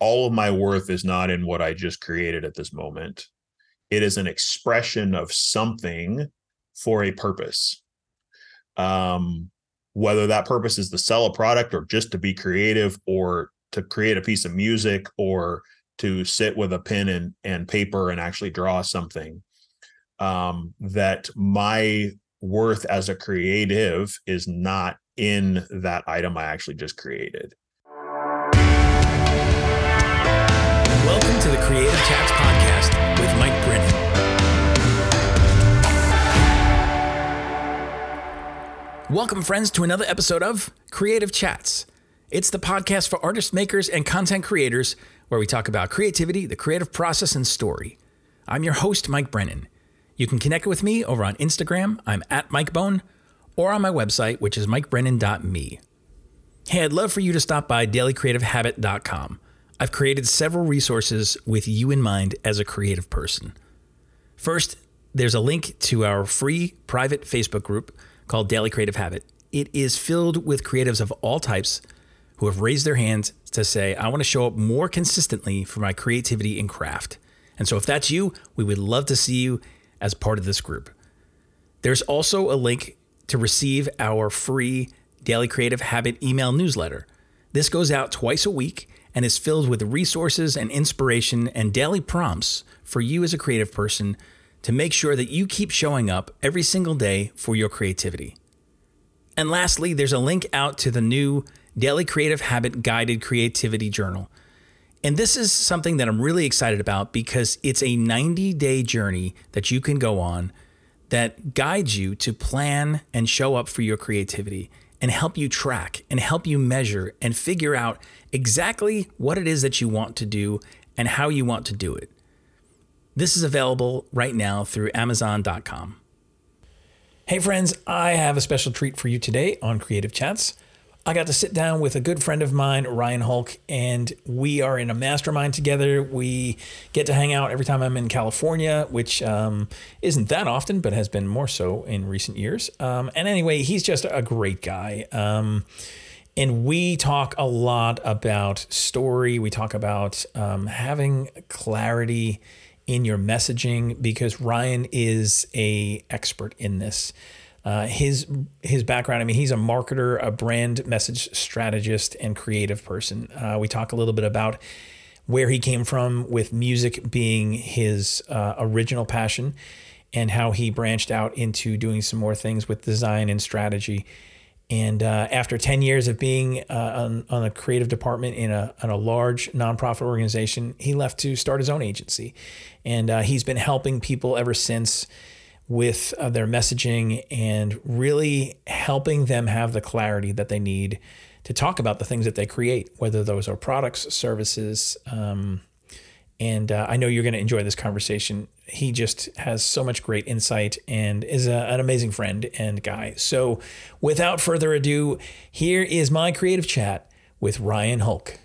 [0.00, 3.26] all of my worth is not in what I just created at this moment.
[3.90, 6.26] It is an expression of something
[6.74, 7.82] for a purpose.
[8.76, 9.50] Um,
[9.92, 13.82] whether that purpose is to sell a product or just to be creative or to
[13.82, 15.62] create a piece of music or
[15.98, 19.42] to sit with a pen and, and paper and actually draw something
[20.18, 22.10] um, that my
[22.40, 27.52] worth as a creative is not in that item i actually just created
[31.06, 33.94] welcome to the creative chats podcast with mike brennan
[39.14, 41.86] welcome friends to another episode of creative chats
[42.30, 44.94] it's the podcast for artists, makers, and content creators
[45.28, 47.98] where we talk about creativity, the creative process, and story.
[48.46, 49.66] I'm your host, Mike Brennan.
[50.16, 51.98] You can connect with me over on Instagram.
[52.06, 53.00] I'm at MikeBone,
[53.56, 55.80] or on my website, which is mikebrennan.me.
[56.68, 59.40] Hey, I'd love for you to stop by dailycreativehabit.com.
[59.82, 63.54] I've created several resources with you in mind as a creative person.
[64.36, 64.76] First,
[65.14, 69.24] there's a link to our free private Facebook group called Daily Creative Habit.
[69.52, 71.80] It is filled with creatives of all types
[72.36, 75.80] who have raised their hands to say, I want to show up more consistently for
[75.80, 77.16] my creativity and craft.
[77.58, 79.62] And so, if that's you, we would love to see you
[79.98, 80.90] as part of this group.
[81.80, 84.90] There's also a link to receive our free
[85.24, 87.06] Daily Creative Habit email newsletter.
[87.52, 92.00] This goes out twice a week and is filled with resources and inspiration and daily
[92.00, 94.16] prompts for you as a creative person
[94.62, 98.36] to make sure that you keep showing up every single day for your creativity.
[99.36, 101.44] And lastly, there's a link out to the new
[101.78, 104.30] Daily Creative Habit Guided Creativity Journal.
[105.02, 109.34] And this is something that I'm really excited about because it's a 90 day journey
[109.52, 110.52] that you can go on
[111.08, 116.04] that guides you to plan and show up for your creativity and help you track
[116.10, 117.98] and help you measure and figure out
[118.32, 120.60] exactly what it is that you want to do
[120.96, 122.10] and how you want to do it.
[123.16, 126.00] This is available right now through Amazon.com.
[127.26, 130.54] Hey, friends, I have a special treat for you today on Creative Chats.
[131.06, 134.60] I got to sit down with a good friend of mine, Ryan Holck, and we
[134.60, 136.02] are in a mastermind together.
[136.02, 136.58] We
[136.92, 139.68] get to hang out every time I'm in California, which um,
[140.02, 142.70] isn't that often, but has been more so in recent years.
[142.78, 145.06] Um, and anyway, he's just a great guy.
[145.10, 145.64] Um,
[146.36, 149.38] and we talk a lot about story.
[149.38, 152.40] We talk about um, having clarity
[152.86, 157.12] in your messaging because Ryan is a expert in this.
[157.64, 158.26] Uh, his
[158.62, 159.20] his background.
[159.20, 163.30] I mean, he's a marketer, a brand message strategist, and creative person.
[163.32, 164.56] Uh, we talk a little bit about
[165.26, 169.54] where he came from with music being his uh, original passion,
[170.12, 174.06] and how he branched out into doing some more things with design and strategy.
[174.70, 178.72] And uh, after 10 years of being uh, on, on, a creative department in a,
[178.80, 182.34] in a large nonprofit organization, he left to start his own agency.
[182.84, 185.08] And uh, he's been helping people ever since
[185.70, 190.98] with uh, their messaging and really helping them have the clarity that they need
[191.44, 194.96] to talk about the things that they create, whether those are products, services.
[195.10, 195.60] Um,
[196.40, 198.48] and uh, I know you're going to enjoy this conversation.
[198.66, 203.14] He just has so much great insight and is a, an amazing friend and guy.
[203.16, 203.60] So,
[204.00, 205.18] without further ado,
[205.52, 207.08] here is my creative chat
[207.38, 208.38] with Ryan Holck.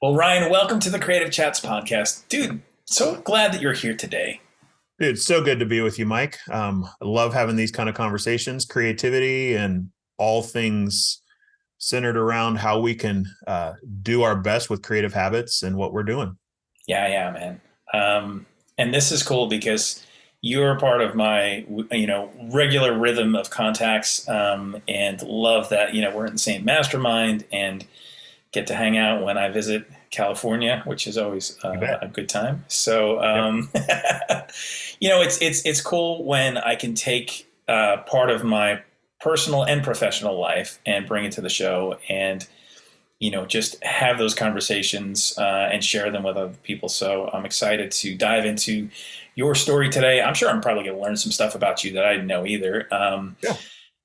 [0.00, 2.28] Well, Ryan, welcome to the Creative Chats podcast.
[2.28, 4.40] Dude, so glad that you're here today.
[4.98, 6.38] Dude, it's so good to be with you, Mike.
[6.50, 11.22] Um, I love having these kind of conversations, creativity, and all things
[11.78, 16.02] centered around how we can uh, do our best with creative habits and what we're
[16.02, 16.38] doing.
[16.88, 17.60] Yeah, yeah, man.
[17.92, 18.46] Um,
[18.78, 20.02] and this is cool because
[20.40, 25.94] you're a part of my, you know, regular rhythm of contacts, um, and love that
[25.94, 27.84] you know we're in the same mastermind and
[28.52, 32.64] get to hang out when I visit California, which is always uh, a good time.
[32.68, 34.50] So, um, yep.
[35.00, 38.82] you know, it's it's it's cool when I can take uh, part of my
[39.20, 42.46] personal and professional life and bring it to the show, and
[43.18, 46.88] you know, just have those conversations uh, and share them with other people.
[46.88, 48.88] So, I'm excited to dive into
[49.36, 50.20] your story today.
[50.22, 52.46] I'm sure I'm probably going to learn some stuff about you that I didn't know
[52.46, 52.92] either.
[52.92, 53.56] Um, yeah.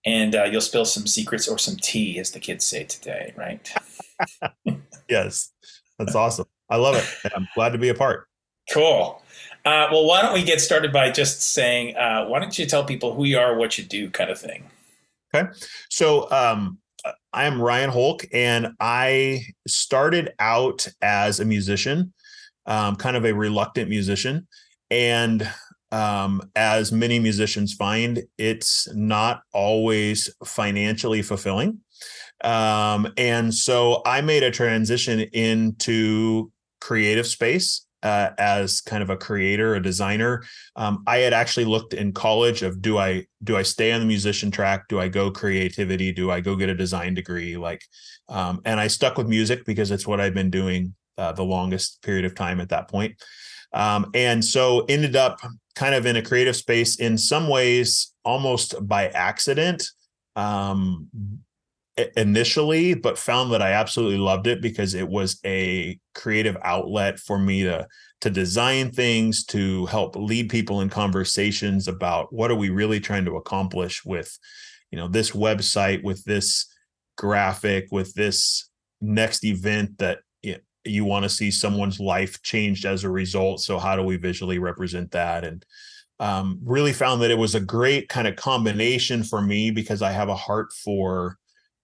[0.05, 3.71] And uh, you'll spill some secrets or some tea, as the kids say today, right?
[5.09, 5.51] yes.
[6.01, 6.45] That's awesome.
[6.69, 7.31] I love it.
[7.36, 8.27] I'm glad to be a part.
[8.74, 9.21] Cool.
[9.65, 12.83] Uh, well, why don't we get started by just saying, uh, why don't you tell
[12.83, 14.63] people who you are, what you do, kind of thing?
[15.33, 15.48] Okay.
[15.89, 16.80] So, um,
[17.33, 22.13] I am Ryan Holck, and I started out as a musician,
[22.65, 24.48] um, kind of a reluctant musician.
[24.89, 25.48] And
[25.92, 31.80] um, as many musicians find, it's not always financially fulfilling.
[32.43, 39.17] Um, and so I made a transition into creative space uh, as kind of a
[39.17, 40.43] creator, a designer.
[40.75, 44.07] Um, I had actually looked in college of do I do I stay on the
[44.07, 44.88] musician track?
[44.88, 46.11] Do I go creativity?
[46.11, 47.57] Do I go get a design degree?
[47.57, 47.83] Like,
[48.27, 52.01] um, and I stuck with music because it's what I've been doing uh, the longest
[52.01, 53.21] period of time at that point.
[53.73, 55.39] Um, and so ended up
[55.75, 59.83] kind of in a creative space in some ways almost by accident
[60.35, 61.07] um,
[62.15, 67.38] initially, but found that I absolutely loved it because it was a creative outlet for
[67.38, 67.88] me to
[68.21, 73.25] to design things, to help lead people in conversations about what are we really trying
[73.25, 74.38] to accomplish with,
[74.92, 76.68] you know, this website, with this
[77.18, 78.69] graphic, with this
[79.01, 80.19] next event that
[80.83, 83.62] you want to see someone's life changed as a result.
[83.62, 85.44] So how do we visually represent that?
[85.44, 85.65] And
[86.19, 90.12] um, really found that it was a great kind of combination for me because I
[90.12, 91.38] have a heart for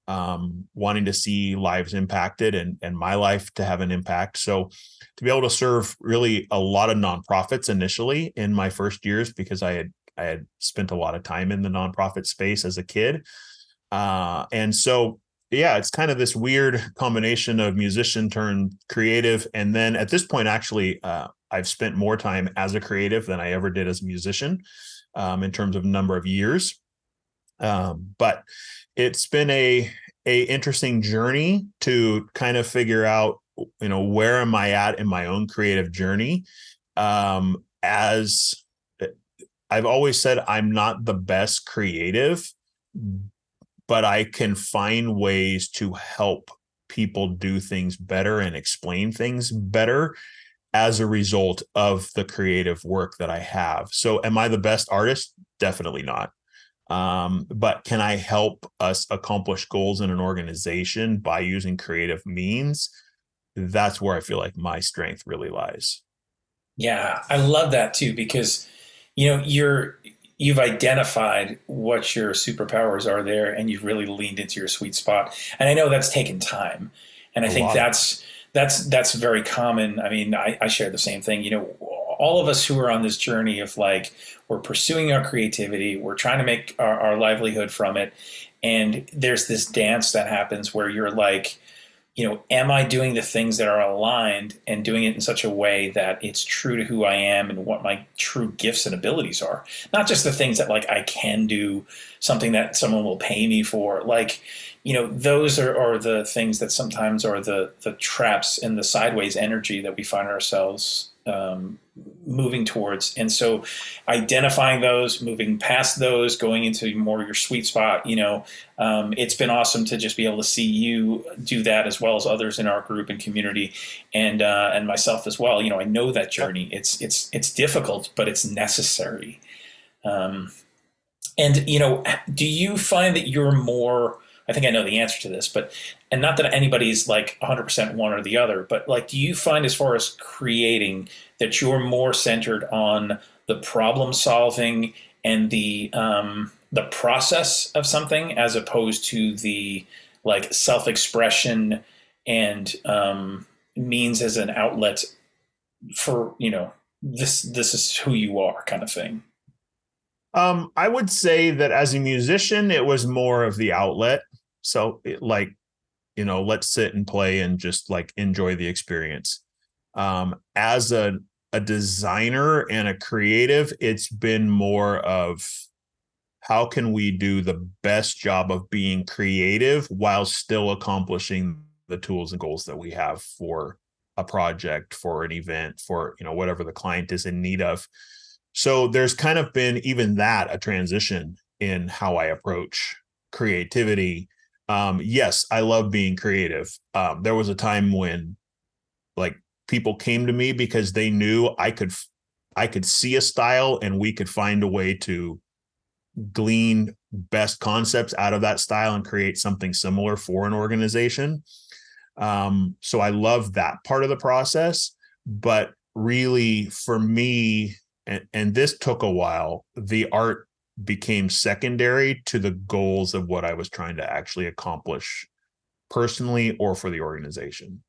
[0.07, 4.37] um, wanting to see lives impacted and and my life to have an impact.
[4.37, 4.69] So
[5.17, 9.33] to be able to serve really a lot of nonprofits initially in my first years
[9.33, 12.77] because I had I had spent a lot of time in the nonprofit space as
[12.77, 13.25] a kid.
[13.91, 15.19] Uh, and so
[15.51, 19.47] yeah, it's kind of this weird combination of musician turned creative.
[19.53, 23.39] And then at this point, actually, uh, I've spent more time as a creative than
[23.39, 24.61] I ever did as a musician
[25.15, 26.77] um, in terms of number of years.
[27.59, 28.43] Um, but
[28.95, 29.91] it's been a
[30.25, 33.39] a interesting journey to kind of figure out,
[33.79, 36.43] you know, where am I at in my own creative journey?
[36.97, 38.53] Um, as
[38.99, 39.07] eh,
[39.69, 42.51] I've always said, I'm not the best creative,
[43.87, 46.51] but I can find ways to help
[46.89, 50.15] people do things better and explain things better
[50.73, 53.87] as a result of the creative work that I have.
[53.91, 55.33] So, am I the best artist?
[55.59, 56.31] Definitely not.
[56.89, 62.89] Um, but can I help us accomplish goals in an organization by using creative means?
[63.55, 66.01] That's where I feel like my strength really lies.
[66.77, 68.67] Yeah, I love that too because
[69.15, 69.99] you know you're
[70.37, 75.35] you've identified what your superpowers are there and you've really leaned into your sweet spot.
[75.57, 76.91] And I know that's taken time.
[77.35, 78.23] And I A think that's
[78.53, 79.99] that's that's very common.
[79.99, 81.43] I mean, I, I share the same thing.
[81.43, 84.13] You know, all of us who are on this journey of like
[84.47, 88.13] we're pursuing our creativity, we're trying to make our, our livelihood from it,
[88.63, 91.57] and there's this dance that happens where you're like,
[92.17, 95.43] you know, am I doing the things that are aligned and doing it in such
[95.43, 98.95] a way that it's true to who I am and what my true gifts and
[98.95, 99.63] abilities are?
[99.93, 101.85] Not just the things that like I can do,
[102.19, 104.01] something that someone will pay me for.
[104.01, 104.41] Like,
[104.81, 108.83] you know, those are, are the things that sometimes are the the traps and the
[108.83, 111.79] sideways energy that we find ourselves um,
[112.25, 113.13] moving towards.
[113.17, 113.63] And so
[114.07, 118.45] identifying those, moving past those, going into more your sweet spot, you know,
[118.77, 122.15] um, it's been awesome to just be able to see you do that as well
[122.15, 123.73] as others in our group and community
[124.13, 125.61] and, uh, and myself as well.
[125.61, 126.69] You know, I know that journey.
[126.71, 129.39] It's, it's, it's difficult, but it's necessary.
[130.05, 130.51] Um,
[131.37, 132.03] and, you know,
[132.33, 135.73] do you find that you're more, I think I know the answer to this, but
[136.11, 139.65] and not that anybody's like 100% one or the other, but like, do you find
[139.65, 141.09] as far as creating
[141.39, 148.37] that you're more centered on the problem solving and the um, the process of something
[148.37, 149.85] as opposed to the
[150.23, 151.83] like self expression
[152.25, 155.03] and um, means as an outlet
[155.95, 159.23] for you know this this is who you are kind of thing.
[160.33, 164.21] Um, I would say that as a musician, it was more of the outlet.
[164.67, 165.55] So, like,
[166.15, 169.43] you know, let's sit and play and just like enjoy the experience.
[169.93, 171.19] Um, as a
[171.53, 175.49] a designer and a creative, it's been more of
[176.41, 182.33] how can we do the best job of being creative while still accomplishing the tools
[182.33, 183.77] and goals that we have for
[184.17, 187.87] a project, for an event, for you know whatever the client is in need of.
[188.53, 192.97] So there's kind of been even that a transition in how I approach
[193.31, 194.29] creativity.
[194.69, 196.69] Um, yes, I love being creative.
[196.93, 198.35] Um, there was a time when
[199.15, 201.93] like people came to me because they knew I could
[202.55, 205.39] I could see a style and we could find a way to
[206.33, 211.43] glean best concepts out of that style and create something similar for an organization.
[212.17, 214.95] Um, so I love that part of the process,
[215.25, 217.75] but really for me,
[218.07, 220.47] and, and this took a while, the art
[220.83, 225.27] became secondary to the goals of what I was trying to actually accomplish
[225.89, 227.81] personally or for the organization.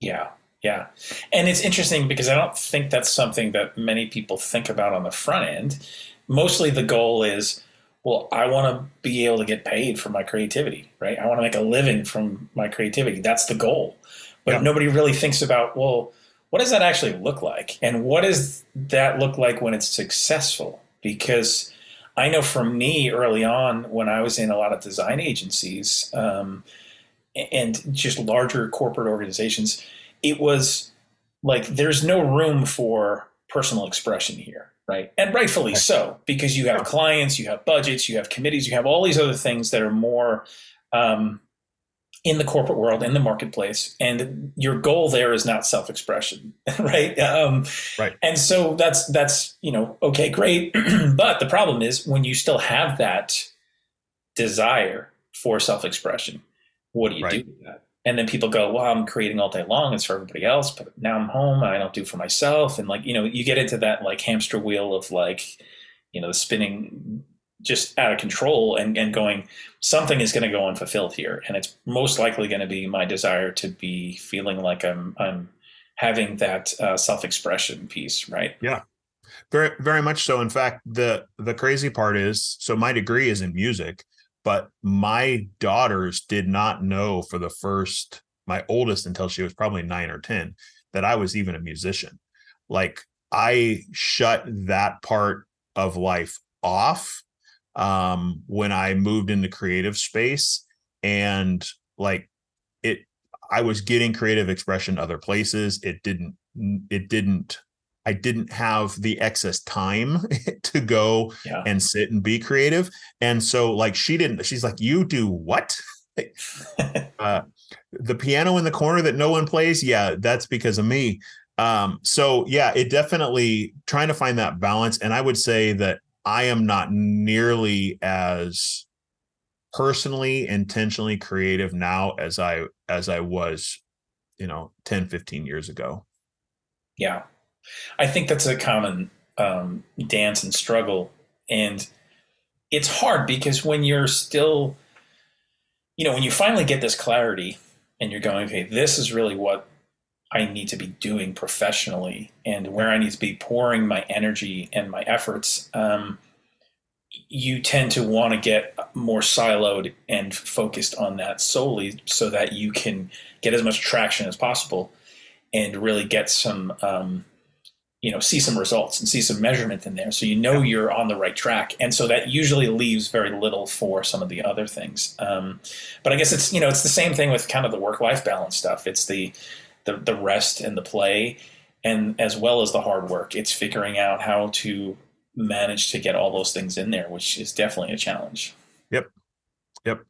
[0.00, 0.28] Yeah.
[0.62, 0.86] Yeah.
[1.32, 5.02] And it's interesting because I don't think that's something that many people think about on
[5.02, 5.86] the front end.
[6.28, 7.62] Mostly the goal is
[8.04, 11.18] well, I want to be able to get paid for my creativity, right?
[11.18, 13.20] I want to make a living from my creativity.
[13.20, 13.96] That's the goal.
[14.44, 14.60] But yeah.
[14.60, 16.12] nobody really thinks about, well,
[16.50, 17.78] what does that actually look like?
[17.80, 20.82] And what does that look like when it's successful?
[21.00, 21.72] Because
[22.16, 26.10] I know for me early on when I was in a lot of design agencies
[26.14, 26.64] um,
[27.34, 29.84] and just larger corporate organizations,
[30.22, 30.90] it was
[31.42, 35.12] like there's no room for personal expression here right?
[35.16, 38.86] And rightfully so, because you have clients, you have budgets, you have committees, you have
[38.86, 40.44] all these other things that are more
[40.92, 41.40] um,
[42.24, 47.18] in the corporate world, in the marketplace, and your goal there is not self-expression, right?
[47.18, 47.64] Um,
[47.98, 48.16] right.
[48.22, 50.72] And so that's that's you know okay, great,
[51.16, 53.48] but the problem is when you still have that
[54.36, 56.42] desire for self-expression,
[56.92, 57.44] what do you right.
[57.44, 57.82] do with that?
[58.04, 59.94] and then people go, well, I'm creating all day long.
[59.94, 61.62] It's for everybody else, but now I'm home.
[61.62, 62.78] I don't do for myself.
[62.78, 65.58] And like, you know, you get into that like hamster wheel of like,
[66.12, 67.22] you know, spinning
[67.62, 69.48] just out of control and, and going,
[69.80, 71.42] something is going to go unfulfilled here.
[71.46, 75.48] And it's most likely going to be my desire to be feeling like I'm, I'm
[75.96, 78.28] having that uh, self-expression piece.
[78.28, 78.56] Right.
[78.60, 78.82] Yeah.
[79.50, 80.40] Very, very much so.
[80.40, 84.04] In fact, the, the crazy part is, so my degree is in music
[84.44, 89.82] but my daughters did not know for the first my oldest until she was probably
[89.82, 90.54] 9 or 10
[90.92, 92.18] that I was even a musician
[92.68, 93.00] like
[93.30, 97.21] I shut that part of life off
[97.76, 100.64] um when I moved into creative space
[101.02, 101.66] and
[101.98, 102.28] like
[102.82, 103.00] it
[103.50, 106.36] I was getting creative expression other places it didn't
[106.90, 107.60] it didn't
[108.04, 110.26] I didn't have the excess time
[110.62, 111.62] to go yeah.
[111.66, 112.90] and sit and be creative.
[113.20, 115.76] And so like she didn't, she's like, you do what?
[117.18, 117.42] uh,
[117.92, 119.82] the piano in the corner that no one plays.
[119.82, 121.20] Yeah, that's because of me.
[121.58, 124.98] Um, so yeah, it definitely trying to find that balance.
[124.98, 128.86] And I would say that I am not nearly as
[129.72, 133.80] personally intentionally creative now as I as I was,
[134.38, 136.04] you know, 10, 15 years ago.
[136.98, 137.22] Yeah.
[137.98, 141.10] I think that's a common um, dance and struggle.
[141.48, 141.86] And
[142.70, 144.76] it's hard because when you're still,
[145.96, 147.58] you know, when you finally get this clarity
[148.00, 149.66] and you're going, okay, this is really what
[150.32, 152.32] I need to be doing professionally.
[152.44, 156.18] And where I need to be pouring my energy and my efforts, um,
[157.28, 162.52] you tend to want to get more siloed and focused on that solely so that
[162.52, 163.10] you can
[163.42, 164.90] get as much traction as possible
[165.52, 167.24] and really get some um,
[168.00, 170.10] you know see some results and see some measurement in there.
[170.10, 171.74] So you know you're on the right track.
[171.78, 175.14] And so that usually leaves very little for some of the other things.
[175.18, 175.60] Um,
[176.02, 178.00] but i guess it's you know it's the same thing with kind of the work
[178.00, 178.86] life balance stuff.
[178.86, 179.32] It's the,
[179.84, 181.36] the the rest and the play
[181.84, 184.96] and as well as the hard work it's figuring out how to
[185.34, 188.54] manage to get all those things in there which is definitely a challenge
[188.90, 189.10] yep
[189.84, 190.04] yep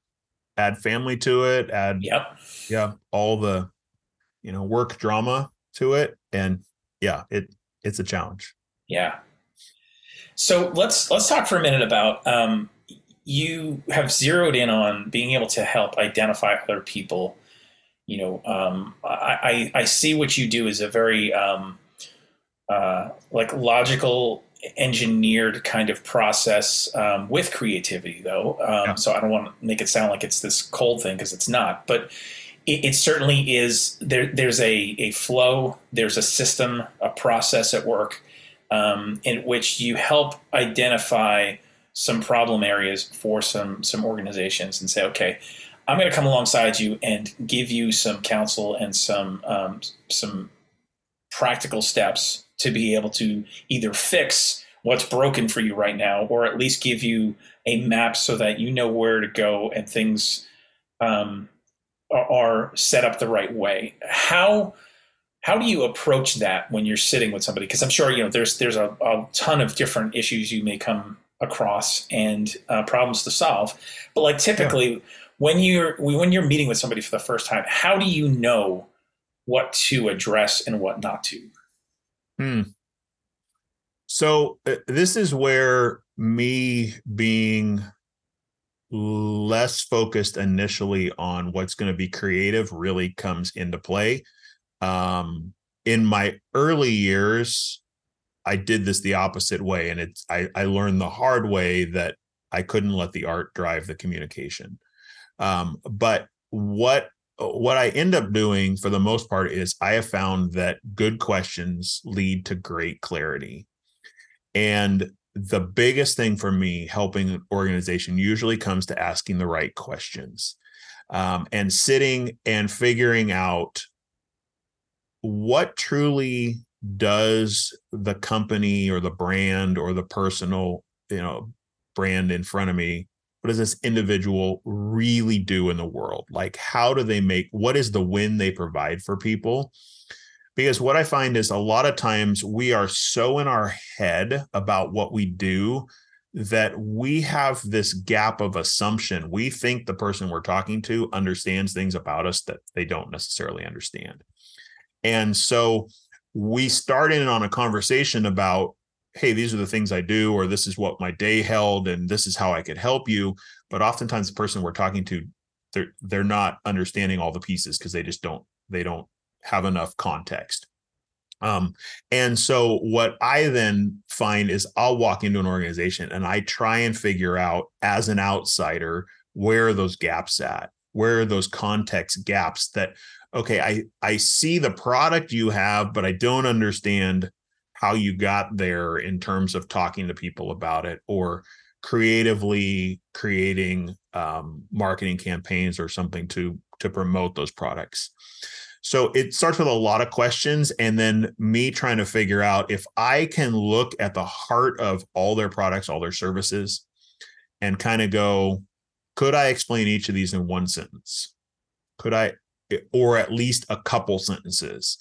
[0.57, 2.37] add family to it add yep
[2.69, 3.71] yeah all the
[4.43, 6.61] you know work drama to it and
[7.01, 8.55] yeah it it's a challenge.
[8.89, 9.19] Yeah.
[10.35, 12.71] So let's let's talk for a minute about um,
[13.25, 17.37] you have zeroed in on being able to help identify other people.
[18.13, 21.79] You know, um, I, I see what you do as a very um,
[22.69, 24.45] uh, like logical
[24.77, 28.95] engineered kind of process um, with creativity though um, yeah.
[28.95, 31.49] so i don't want to make it sound like it's this cold thing because it's
[31.49, 32.13] not but
[32.65, 37.85] it, it, certainly is there there's a, a flow there's a system a process at
[37.85, 38.23] work
[38.71, 41.57] um, in which you help identify
[41.93, 45.41] some problem areas for some some organizations and say okay
[45.89, 50.51] i'm going to come alongside you and give you some counsel and some um, some
[51.31, 56.45] practical steps to be able to either fix what's broken for you right now or
[56.45, 57.35] at least give you
[57.67, 60.47] a map so that you know where to go and things
[61.01, 61.49] um,
[62.13, 63.95] are set up the right way.
[64.09, 64.75] How
[65.43, 67.67] how do you approach that when you're sitting with somebody?
[67.67, 70.79] Because I'm sure you know there's there's a, a, ton of different issues you may
[70.79, 73.77] come across and uh, problems to solve.
[74.15, 74.99] But like typically, yeah.
[75.43, 78.87] When you're when you're meeting with somebody for the first time, how do you know
[79.47, 81.49] what to address and what not to?
[82.39, 82.63] Hmm.
[84.07, 87.83] So uh, this is where me being
[88.93, 94.23] less focused initially on what's going to be creative really comes into play.
[94.81, 97.83] Um, in my early years,
[98.47, 102.15] I did this the opposite way, and it's I, I learned the hard way that
[102.53, 104.79] I couldn't let the art drive the communication.
[105.43, 107.09] Um, but what
[107.39, 111.19] what I end up doing for the most part is I have found that good
[111.19, 113.67] questions lead to great clarity.
[114.55, 119.75] And the biggest thing for me helping an organization usually comes to asking the right
[119.75, 120.57] questions
[121.11, 123.83] um, and sitting and figuring out
[125.23, 126.57] what truly
[126.97, 131.53] does the company or the brand or the personal you know
[131.95, 133.07] brand in front of me
[133.43, 137.77] what does this individual really do in the world like how do they make what
[137.77, 139.73] is the win they provide for people
[140.55, 144.45] because what I find is a lot of times we are so in our head
[144.53, 145.87] about what we do
[146.35, 149.31] that we have this gap of assumption.
[149.31, 153.65] We think the person we're talking to understands things about us that they don't necessarily
[153.65, 154.25] understand.
[155.03, 155.89] And so
[156.35, 158.75] we start in on a conversation about,
[159.15, 162.09] hey, these are the things I do, or this is what my day held, and
[162.09, 163.35] this is how I could help you.
[163.71, 165.27] But oftentimes the person we're talking to,
[165.73, 169.07] they're they're not understanding all the pieces because they just don't they don't
[169.43, 170.67] have enough context.
[171.41, 171.75] Um,
[172.13, 176.79] and so what I then find is I'll walk into an organization and I try
[176.79, 180.71] and figure out as an outsider where are those gaps at?
[180.93, 182.95] Where are those context gaps that
[183.35, 187.31] okay, I I see the product you have, but I don't understand
[187.83, 191.43] how you got there in terms of talking to people about it or
[191.83, 198.11] creatively creating um, marketing campaigns or something to to promote those products.
[198.83, 202.71] So it starts with a lot of questions and then me trying to figure out
[202.71, 206.85] if I can look at the heart of all their products, all their services,
[207.61, 208.63] and kind of go,
[209.15, 211.35] could I explain each of these in one sentence?
[211.99, 212.33] Could I,
[212.93, 214.99] or at least a couple sentences?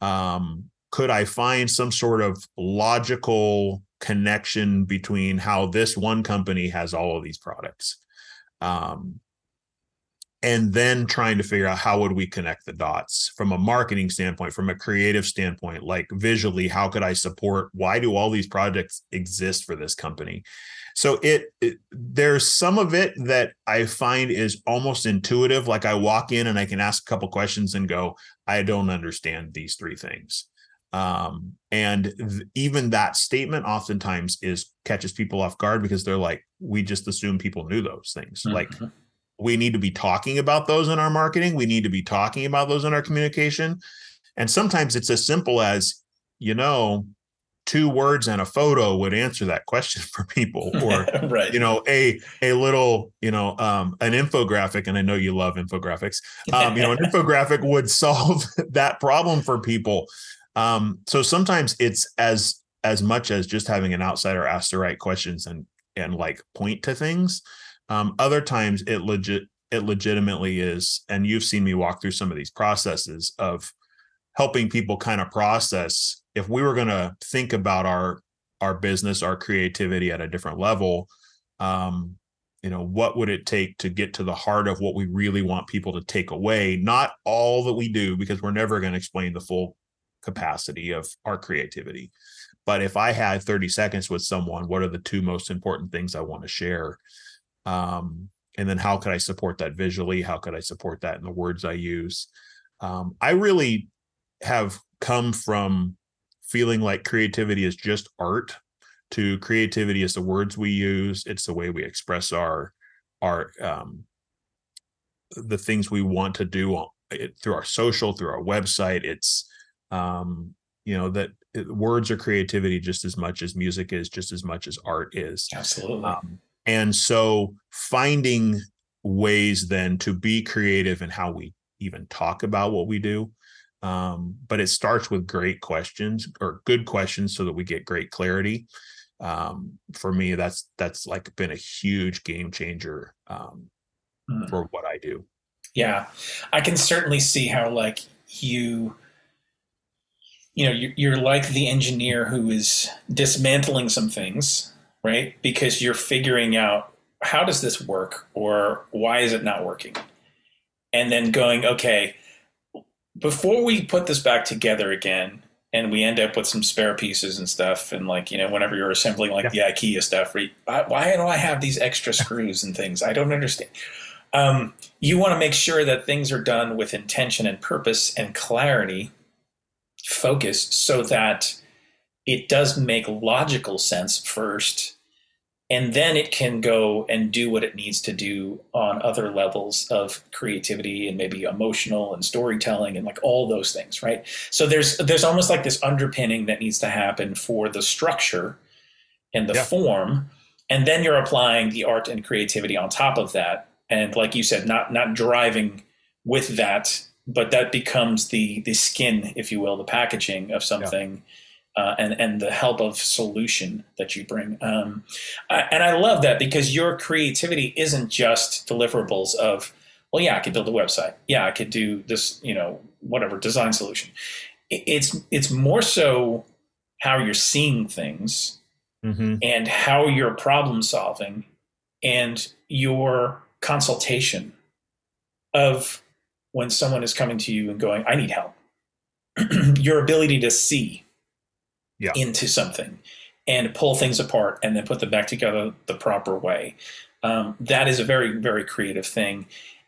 [0.00, 6.94] Um, could I find some sort of logical connection between how this one company has
[6.94, 7.98] all of these products?
[8.62, 9.20] Um,
[10.42, 14.08] and then trying to figure out how would we connect the dots from a marketing
[14.08, 18.46] standpoint from a creative standpoint like visually how could i support why do all these
[18.46, 20.42] projects exist for this company
[20.94, 25.94] so it, it, there's some of it that i find is almost intuitive like i
[25.94, 28.14] walk in and i can ask a couple questions and go
[28.46, 30.48] i don't understand these three things
[30.92, 36.42] um, and th- even that statement oftentimes is catches people off guard because they're like
[36.60, 38.54] we just assume people knew those things mm-hmm.
[38.54, 38.70] like
[39.38, 41.54] we need to be talking about those in our marketing.
[41.54, 43.80] We need to be talking about those in our communication.
[44.36, 46.02] And sometimes it's as simple as,
[46.38, 47.06] you know,
[47.66, 51.52] two words and a photo would answer that question for people or right.
[51.52, 55.56] you know a a little you know um an infographic and i know you love
[55.56, 56.22] infographics
[56.52, 60.06] um you know an infographic would solve that problem for people
[60.56, 64.98] um so sometimes it's as as much as just having an outsider ask the right
[64.98, 65.64] questions and
[65.94, 67.42] and like point to things
[67.88, 72.30] um, other times it legit it legitimately is, and you've seen me walk through some
[72.30, 73.72] of these processes of
[74.34, 78.20] helping people kind of process if we were going to think about our
[78.60, 81.08] our business, our creativity at a different level,
[81.60, 82.16] um,
[82.62, 85.42] you know, what would it take to get to the heart of what we really
[85.42, 86.76] want people to take away?
[86.76, 89.76] Not all that we do, because we're never going to explain the full
[90.26, 92.10] capacity of our creativity.
[92.66, 96.14] But if I had 30 seconds with someone, what are the two most important things
[96.14, 96.98] I want to share?
[97.66, 101.24] um, and then how could i support that visually how could i support that in
[101.24, 102.28] the words i use
[102.80, 103.88] um, i really
[104.42, 105.96] have come from
[106.44, 108.56] feeling like creativity is just art
[109.10, 112.72] to creativity is the words we use it's the way we express our
[113.20, 114.04] our um,
[115.32, 119.48] the things we want to do on, it, through our social through our website it's
[119.90, 121.30] um, you know that
[121.68, 125.48] words are creativity just as much as music is just as much as art is
[125.54, 128.60] absolutely um, and so finding
[129.06, 133.30] ways then to be creative in how we even talk about what we do.
[133.82, 138.10] Um, but it starts with great questions or good questions so that we get great
[138.10, 138.66] clarity.
[139.20, 143.70] Um, for me, that's that's like been a huge game changer um,
[144.30, 144.48] mm.
[144.50, 145.24] for what I do.
[145.74, 146.06] Yeah,
[146.52, 148.96] I can certainly see how like you
[150.56, 154.72] you know you're like the engineer who is dismantling some things
[155.06, 155.40] right?
[155.40, 156.92] Because you're figuring out
[157.22, 159.94] how does this work or why is it not working?
[160.92, 162.16] And then going, okay,
[163.16, 167.38] before we put this back together again and we end up with some spare pieces
[167.38, 169.70] and stuff and like, you know, whenever you're assembling like yeah.
[169.70, 170.50] the IKEA stuff, right?
[170.66, 173.00] Why do I have these extra screws and things?
[173.00, 173.70] I don't understand.
[174.32, 178.34] Um, you want to make sure that things are done with intention and purpose and
[178.34, 179.12] clarity,
[180.06, 181.60] focus, so that
[182.26, 184.94] it does make logical sense first
[185.68, 189.88] and then it can go and do what it needs to do on other levels
[189.90, 194.96] of creativity and maybe emotional and storytelling and like all those things right so there's
[194.98, 198.58] there's almost like this underpinning that needs to happen for the structure
[199.36, 199.64] and the yeah.
[199.64, 200.30] form,
[200.68, 203.68] and then you're applying the art and creativity on top of that.
[203.88, 205.84] And like you said, not not driving
[206.24, 211.16] with that, but that becomes the the skin, if you will, the packaging of something.
[211.16, 211.32] Yeah.
[211.78, 214.56] Uh, and and the help of solution that you bring.
[214.62, 215.04] Um,
[215.50, 219.74] I, and I love that because your creativity isn't just deliverables of,
[220.10, 221.12] well, yeah, I could build a website.
[221.28, 224.10] Yeah, I could do this, you know, whatever design solution.
[224.70, 226.46] It's it's more so
[227.02, 228.58] how you're seeing things
[229.04, 229.36] mm-hmm.
[229.42, 231.44] and how you're problem solving
[232.02, 234.52] and your consultation
[235.52, 236.02] of
[236.56, 238.54] when someone is coming to you and going, I need help.
[239.76, 241.04] your ability to see
[241.98, 242.12] yeah.
[242.16, 242.98] into something
[243.46, 246.74] and pull things apart and then put them back together the proper way.
[247.22, 249.44] Um, that is a very, very creative thing.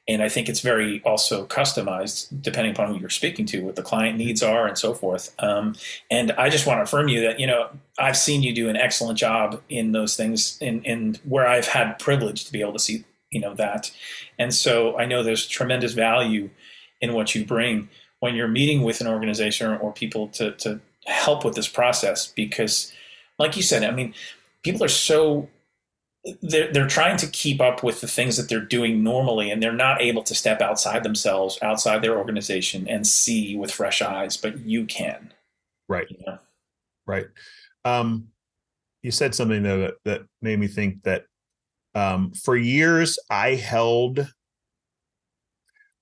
[0.09, 3.83] And I think it's very also customized depending upon who you're speaking to, what the
[3.83, 5.35] client needs are, and so forth.
[5.39, 5.75] Um,
[6.11, 8.77] and I just want to affirm you that you know I've seen you do an
[8.77, 12.79] excellent job in those things, in in where I've had privilege to be able to
[12.79, 13.91] see you know that.
[14.39, 16.51] And so I know there's tremendous value
[17.01, 17.89] in what you bring
[18.21, 22.93] when you're meeting with an organization or people to to help with this process because
[23.39, 24.13] like you said i mean
[24.63, 25.49] people are so
[26.43, 29.73] they're, they're trying to keep up with the things that they're doing normally and they're
[29.73, 34.59] not able to step outside themselves outside their organization and see with fresh eyes but
[34.67, 35.33] you can
[35.89, 36.39] right you know?
[37.07, 37.27] right
[37.85, 38.29] um,
[39.03, 41.25] you said something though that, that made me think that
[41.99, 44.27] um, for years i held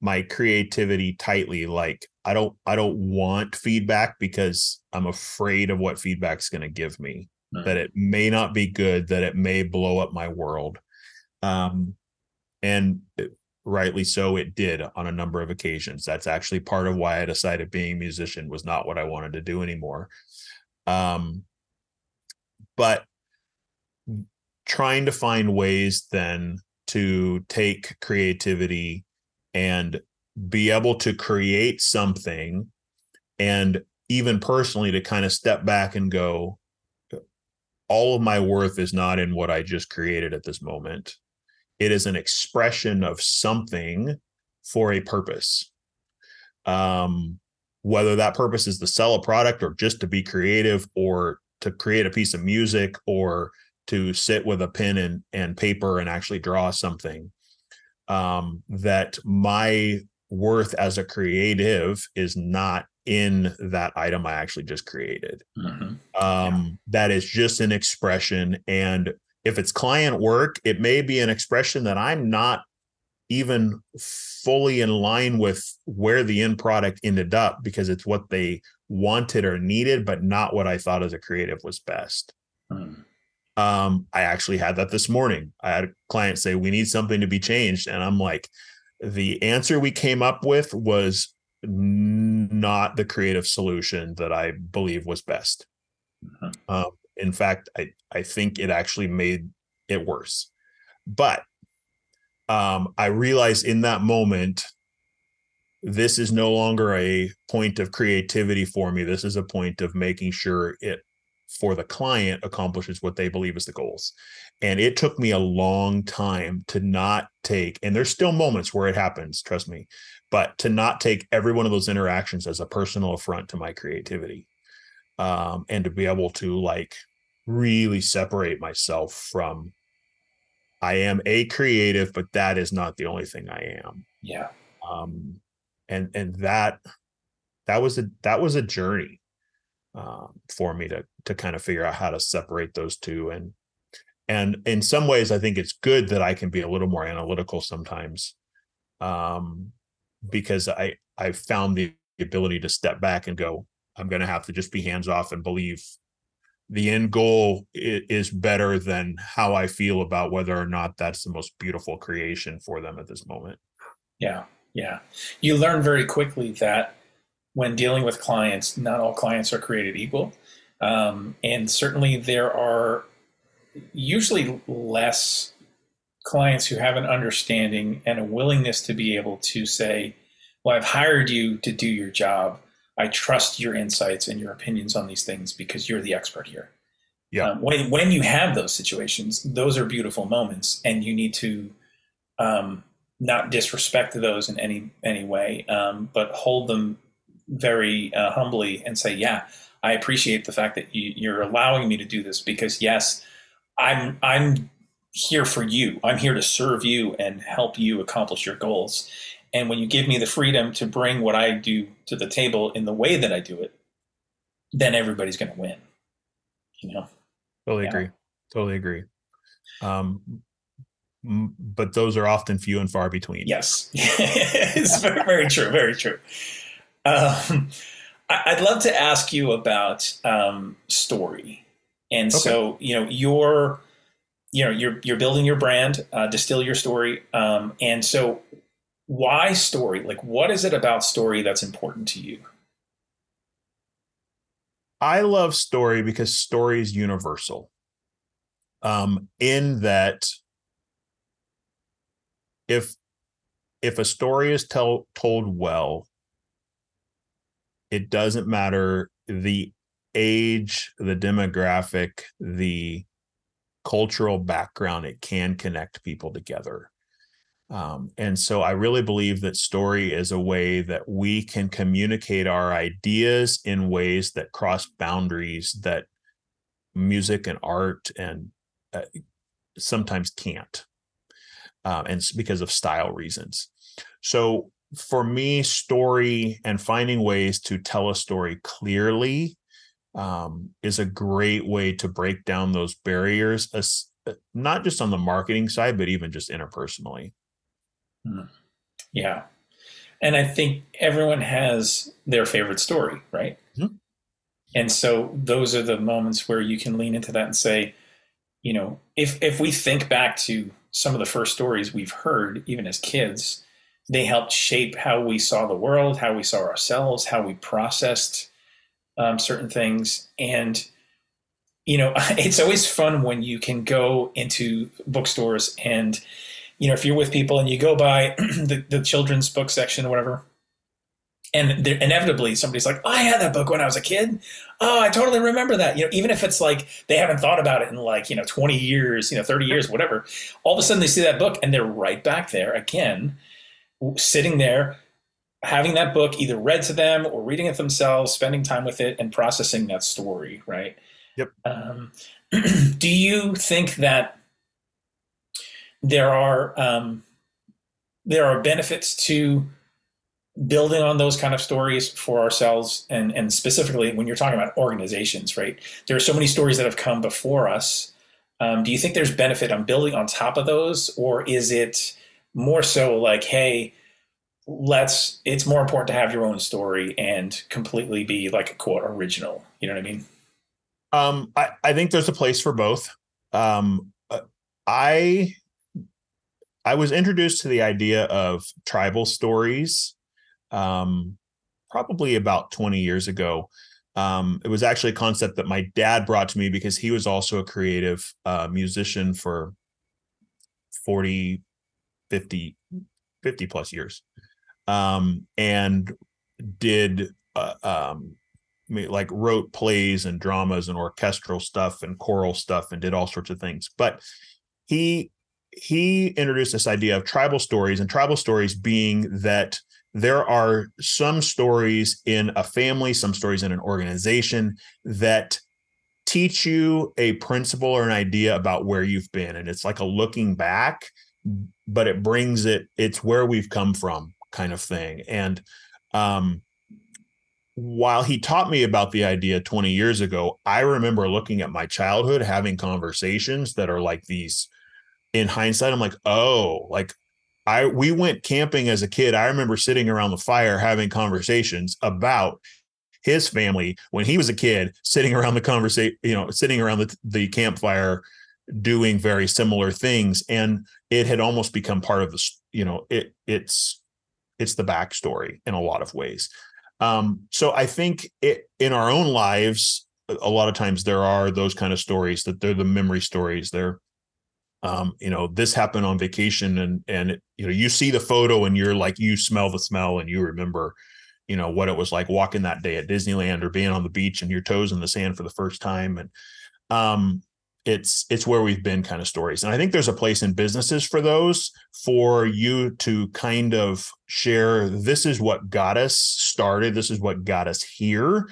[0.01, 1.67] my creativity tightly.
[1.67, 6.69] Like i don't i don't want feedback because i'm afraid of what feedback's going to
[6.69, 7.29] give me.
[7.55, 7.65] Mm.
[7.65, 10.79] that it may not be good that it may blow up my world.
[11.43, 11.95] Um
[12.63, 16.05] and it, rightly so it did on a number of occasions.
[16.05, 19.33] That's actually part of why i decided being a musician was not what i wanted
[19.35, 20.09] to do anymore.
[20.87, 21.45] Um
[22.77, 23.05] but
[24.67, 29.05] trying to find ways then to take creativity
[29.55, 30.01] and
[30.49, 32.67] be able to create something
[33.39, 36.59] and even personally to kind of step back and go
[37.89, 41.15] all of my worth is not in what i just created at this moment.
[41.79, 44.17] It is an expression of something
[44.65, 45.71] for a purpose.
[46.65, 47.39] Um
[47.83, 51.71] whether that purpose is to sell a product or just to be creative or to
[51.71, 53.53] create a piece of music or
[53.89, 57.31] to sit with a pen and, and paper and actually draw something
[58.09, 64.85] um, that my worth as a creative is not in that item I actually just
[64.87, 65.43] created.
[65.57, 65.85] Mm-hmm.
[65.85, 66.71] Um, yeah.
[66.89, 68.59] That is just an expression.
[68.67, 72.63] And if it's client work, it may be an expression that I'm not
[73.29, 78.61] even fully in line with where the end product ended up because it's what they
[78.89, 82.33] wanted or needed, but not what I thought as a creative was best.
[82.73, 83.05] Mm.
[83.57, 85.53] Um, I actually had that this morning.
[85.63, 87.89] I had a client say, We need something to be changed.
[87.89, 88.49] And I'm like,
[89.01, 95.23] the answer we came up with was not the creative solution that I believe was
[95.23, 95.67] best.
[96.25, 96.51] Mm-hmm.
[96.69, 99.51] Um, in fact, I, I think it actually made
[99.89, 100.51] it worse.
[101.07, 101.43] But
[102.49, 104.65] um, I realized in that moment,
[105.83, 109.05] this is no longer a point of creativity for me.
[109.05, 111.01] This is a point of making sure it
[111.57, 114.13] for the client accomplishes what they believe is the goals.
[114.63, 118.89] And it took me a long time to not take, and there's still moments where
[118.89, 119.89] it happens, trust me,
[120.31, 123.73] but to not take every one of those interactions as a personal affront to my
[123.73, 124.47] creativity.
[125.19, 126.95] Um, and to be able to like
[127.47, 129.73] really separate myself from
[130.83, 134.05] I am a creative, but that is not the only thing I am.
[134.23, 134.49] Yeah.
[134.89, 135.41] Um,
[135.89, 136.81] and and that
[137.67, 139.21] that was a that was a journey
[139.97, 143.31] um, for me to to kind of figure out how to separate those two.
[143.31, 143.53] And
[144.29, 147.07] and in some ways i think it's good that i can be a little more
[147.07, 148.35] analytical sometimes
[149.01, 149.73] um,
[150.29, 154.45] because i i found the ability to step back and go i'm going to have
[154.47, 155.83] to just be hands off and believe
[156.69, 161.31] the end goal is better than how i feel about whether or not that's the
[161.31, 163.59] most beautiful creation for them at this moment.
[164.19, 164.45] Yeah
[164.77, 164.99] yeah.
[165.41, 166.96] You learn very quickly that
[167.57, 170.31] when dealing with clients, not all clients are created equal.
[170.83, 173.05] Um, and certainly there are
[173.95, 175.55] usually less
[176.25, 180.15] clients who have an understanding and a willingness to be able to say,
[180.65, 182.61] Well, I've hired you to do your job.
[182.99, 186.69] I trust your insights and your opinions on these things because you're the expert here.
[187.31, 187.53] Yeah.
[187.53, 191.71] Um, when, when you have those situations, those are beautiful moments, and you need to
[192.39, 192.85] um,
[193.19, 196.99] not disrespect those in any any way, um, but hold them
[197.49, 199.47] very uh, humbly and say, yeah,
[199.83, 203.25] I appreciate the fact that you, you're allowing me to do this because yes,
[203.79, 204.71] I'm I'm
[205.13, 206.01] here for you.
[206.05, 209.11] I'm here to serve you and help you accomplish your goals.
[209.55, 212.73] And when you give me the freedom to bring what I do to the table
[212.73, 213.75] in the way that I do it,
[214.73, 215.77] then everybody's going to win.
[216.83, 217.09] You know.
[217.67, 217.91] Totally yeah.
[217.91, 218.11] agree.
[218.53, 219.05] Totally agree.
[219.83, 220.21] Um,
[221.25, 223.45] but those are often few and far between.
[223.47, 225.71] Yes, it's very, very true.
[225.71, 226.19] Very true.
[227.07, 227.69] Um,
[228.29, 231.65] I'd love to ask you about um, story,
[232.11, 232.39] and okay.
[232.39, 233.81] so you know you're,
[234.51, 238.43] you know, you're you're building your brand, uh, distill your story, um, and so
[239.07, 240.03] why story?
[240.03, 242.41] Like, what is it about story that's important to you?
[245.01, 247.71] I love story because story is universal.
[248.83, 250.27] Um, in that
[252.67, 252.97] if
[253.83, 256.07] if a story is tell, told well
[257.97, 259.73] it doesn't matter the
[260.15, 263.05] age the demographic the
[263.85, 266.91] cultural background it can connect people together
[267.71, 272.47] um, and so i really believe that story is a way that we can communicate
[272.47, 276.05] our ideas in ways that cross boundaries that
[276.95, 278.49] music and art and
[278.93, 279.03] uh,
[279.79, 280.87] sometimes can't
[281.87, 283.69] uh, and because of style reasons.
[284.21, 289.57] So for me, story and finding ways to tell a story clearly
[290.15, 295.11] um, is a great way to break down those barriers, as, uh, not just on
[295.11, 297.33] the marketing side, but even just interpersonally.
[298.27, 298.43] Hmm.
[299.13, 299.43] Yeah.
[300.23, 303.59] And I think everyone has their favorite story, right?
[303.77, 303.95] Mm-hmm.
[304.75, 307.95] And so those are the moments where you can lean into that and say,
[308.63, 312.65] you know, if if we think back to some of the first stories we've heard,
[312.67, 313.65] even as kids,
[314.09, 318.51] they helped shape how we saw the world, how we saw ourselves, how we processed
[319.19, 320.29] um, certain things.
[320.39, 320.87] And,
[321.85, 326.21] you know, it's always fun when you can go into bookstores and,
[326.79, 330.07] you know, if you're with people and you go by the, the children's book section
[330.07, 330.43] or whatever,
[331.55, 334.41] and inevitably somebody's like, oh, I had that book when I was a kid.
[334.81, 335.97] Oh, I totally remember that.
[335.97, 338.45] You know, even if it's like they haven't thought about it in like, you know,
[338.45, 340.25] 20 years, you know, 30 years, whatever,
[340.65, 343.37] all of a sudden they see that book and they're right back there again,
[344.17, 344.97] sitting there,
[345.63, 349.17] having that book either read to them or reading it themselves, spending time with it
[349.19, 350.97] and processing that story, right?
[351.37, 351.53] Yep.
[351.65, 352.13] Um,
[352.99, 354.39] do you think that
[356.03, 357.25] there are um,
[358.25, 359.67] there are benefits to
[360.67, 364.77] building on those kind of stories for ourselves and and specifically when you're talking about
[364.79, 368.13] organizations right there are so many stories that have come before us
[368.61, 372.17] um, do you think there's benefit on building on top of those or is it
[372.57, 373.95] more so like hey
[374.67, 379.05] let's it's more important to have your own story and completely be like a quote
[379.05, 379.65] original.
[379.81, 380.25] You know what i mean?
[381.13, 383.15] Um i, I think there's a place for both.
[383.53, 384.41] Um uh,
[384.89, 385.55] i
[386.85, 390.17] i was introduced to the idea of tribal stories
[390.71, 391.39] um,
[391.91, 393.69] probably about 20 years ago.
[394.15, 397.27] Um, it was actually a concept that my dad brought to me because he was
[397.27, 399.75] also a creative uh, musician for
[401.05, 401.63] 40,
[402.31, 402.77] 50,
[403.43, 404.23] 50 plus years.
[404.89, 406.13] Um, and
[406.79, 408.37] did uh, um,
[408.89, 413.51] like wrote plays and dramas and orchestral stuff and choral stuff and did all sorts
[413.51, 413.91] of things.
[413.97, 414.23] But
[414.87, 415.31] he
[415.73, 419.79] he introduced this idea of tribal stories and tribal stories being that
[420.15, 425.61] there are some stories in a family, some stories in an organization that
[426.25, 429.57] teach you a principle or an idea about where you've been.
[429.57, 431.05] And it's like a looking back,
[431.87, 435.23] but it brings it, it's where we've come from kind of thing.
[435.29, 435.63] And
[436.13, 436.63] um,
[437.75, 441.87] while he taught me about the idea 20 years ago, I remember looking at my
[441.87, 444.69] childhood, having conversations that are like these
[445.33, 445.93] in hindsight.
[445.93, 447.13] I'm like, oh, like
[447.67, 449.35] I we went camping as a kid.
[449.35, 452.61] I remember sitting around the fire having conversations about
[453.23, 456.99] his family when he was a kid, sitting around the conversation, you know, sitting around
[456.99, 458.23] the, the campfire
[458.81, 460.43] doing very similar things.
[460.49, 464.03] And it had almost become part of the, you know, it it's
[464.59, 466.49] it's the backstory in a lot of ways.
[467.01, 471.51] Um, so I think it in our own lives, a lot of times there are
[471.51, 473.71] those kind of stories that they're the memory stories.
[473.71, 474.01] They're
[474.83, 478.65] um, you know, this happened on vacation and and you know, you see the photo
[478.65, 480.95] and you're like you smell the smell and you remember,
[481.49, 484.09] you know, what it was like walking that day at Disneyland or being on the
[484.09, 486.31] beach and your toes in the sand for the first time and
[486.89, 487.43] um
[487.87, 489.63] it's it's where we've been kind of stories.
[489.63, 491.71] And i think there's a place in businesses for those
[492.05, 496.95] for you to kind of share this is what got us started.
[496.95, 498.49] This is what got us here.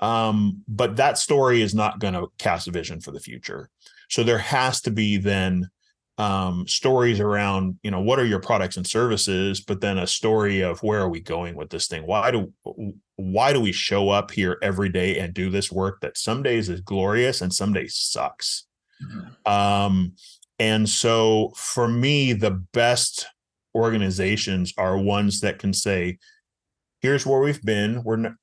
[0.00, 3.70] Um, but that story is not going to cast a vision for the future.
[4.10, 5.70] So there has to be then
[6.18, 10.60] um, stories around you know what are your products and services but then a story
[10.60, 12.06] of where are we going with this thing?
[12.06, 12.52] Why do
[13.16, 16.68] why do we show up here every day and do this work that some days
[16.68, 18.66] is glorious and some days sucks
[19.02, 19.52] mm-hmm.
[19.52, 20.12] um,
[20.58, 23.26] and so for me the best
[23.74, 26.18] organizations are ones that can say
[27.04, 28.02] here's where we've been.
[28.02, 28.34] We're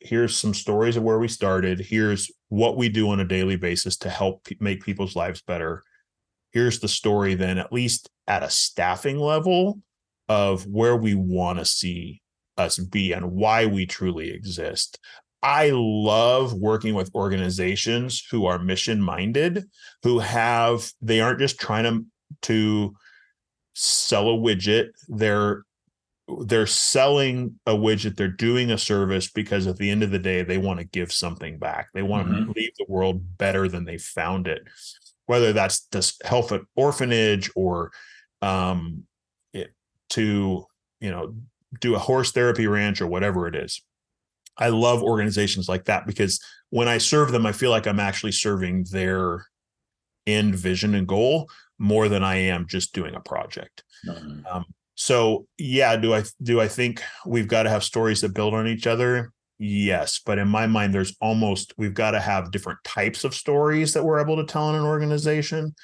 [0.00, 1.80] here's some stories of where we started.
[1.80, 5.82] Here's what we do on a daily basis to help p- make people's lives better.
[6.50, 9.80] Here's the story then at least at a staffing level
[10.30, 12.22] of where we want to see
[12.56, 14.98] us be and why we truly exist
[15.46, 19.64] i love working with organizations who are mission minded
[20.02, 22.04] who have they aren't just trying to
[22.42, 22.94] to
[23.74, 24.90] sell a widget.
[25.08, 25.62] They're
[26.40, 28.16] they're selling a widget.
[28.16, 31.12] They're doing a service because at the end of the day they want to give
[31.12, 31.88] something back.
[31.94, 32.46] They want mm-hmm.
[32.46, 34.66] to leave the world better than they found it.
[35.26, 37.92] Whether that's to help an orphanage or
[38.42, 39.04] um,
[39.52, 39.72] it,
[40.10, 40.64] to
[41.00, 41.34] you know
[41.80, 43.82] do a horse therapy ranch or whatever it is
[44.58, 46.40] i love organizations like that because
[46.70, 49.44] when i serve them i feel like i'm actually serving their
[50.26, 54.40] end vision and goal more than i am just doing a project mm-hmm.
[54.50, 54.64] um,
[54.96, 58.66] so yeah, do I do I think we've got to have stories that build on
[58.66, 59.30] each other?
[59.58, 63.92] Yes, but in my mind, there's almost we've got to have different types of stories
[63.92, 65.74] that we're able to tell in an organization.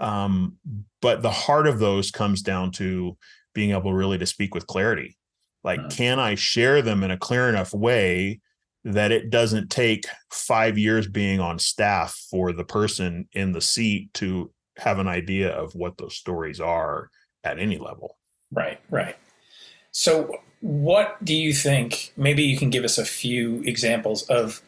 [0.00, 0.56] Um,
[1.00, 3.16] but the heart of those comes down to
[3.54, 5.16] being able really to speak with clarity.
[5.64, 8.40] Like, can I share them in a clear enough way
[8.84, 14.12] that it doesn't take five years being on staff for the person in the seat
[14.14, 17.08] to have an idea of what those stories are
[17.42, 18.18] at any level?
[18.52, 19.16] Right, right.
[19.90, 22.12] So, what do you think?
[22.16, 24.62] Maybe you can give us a few examples of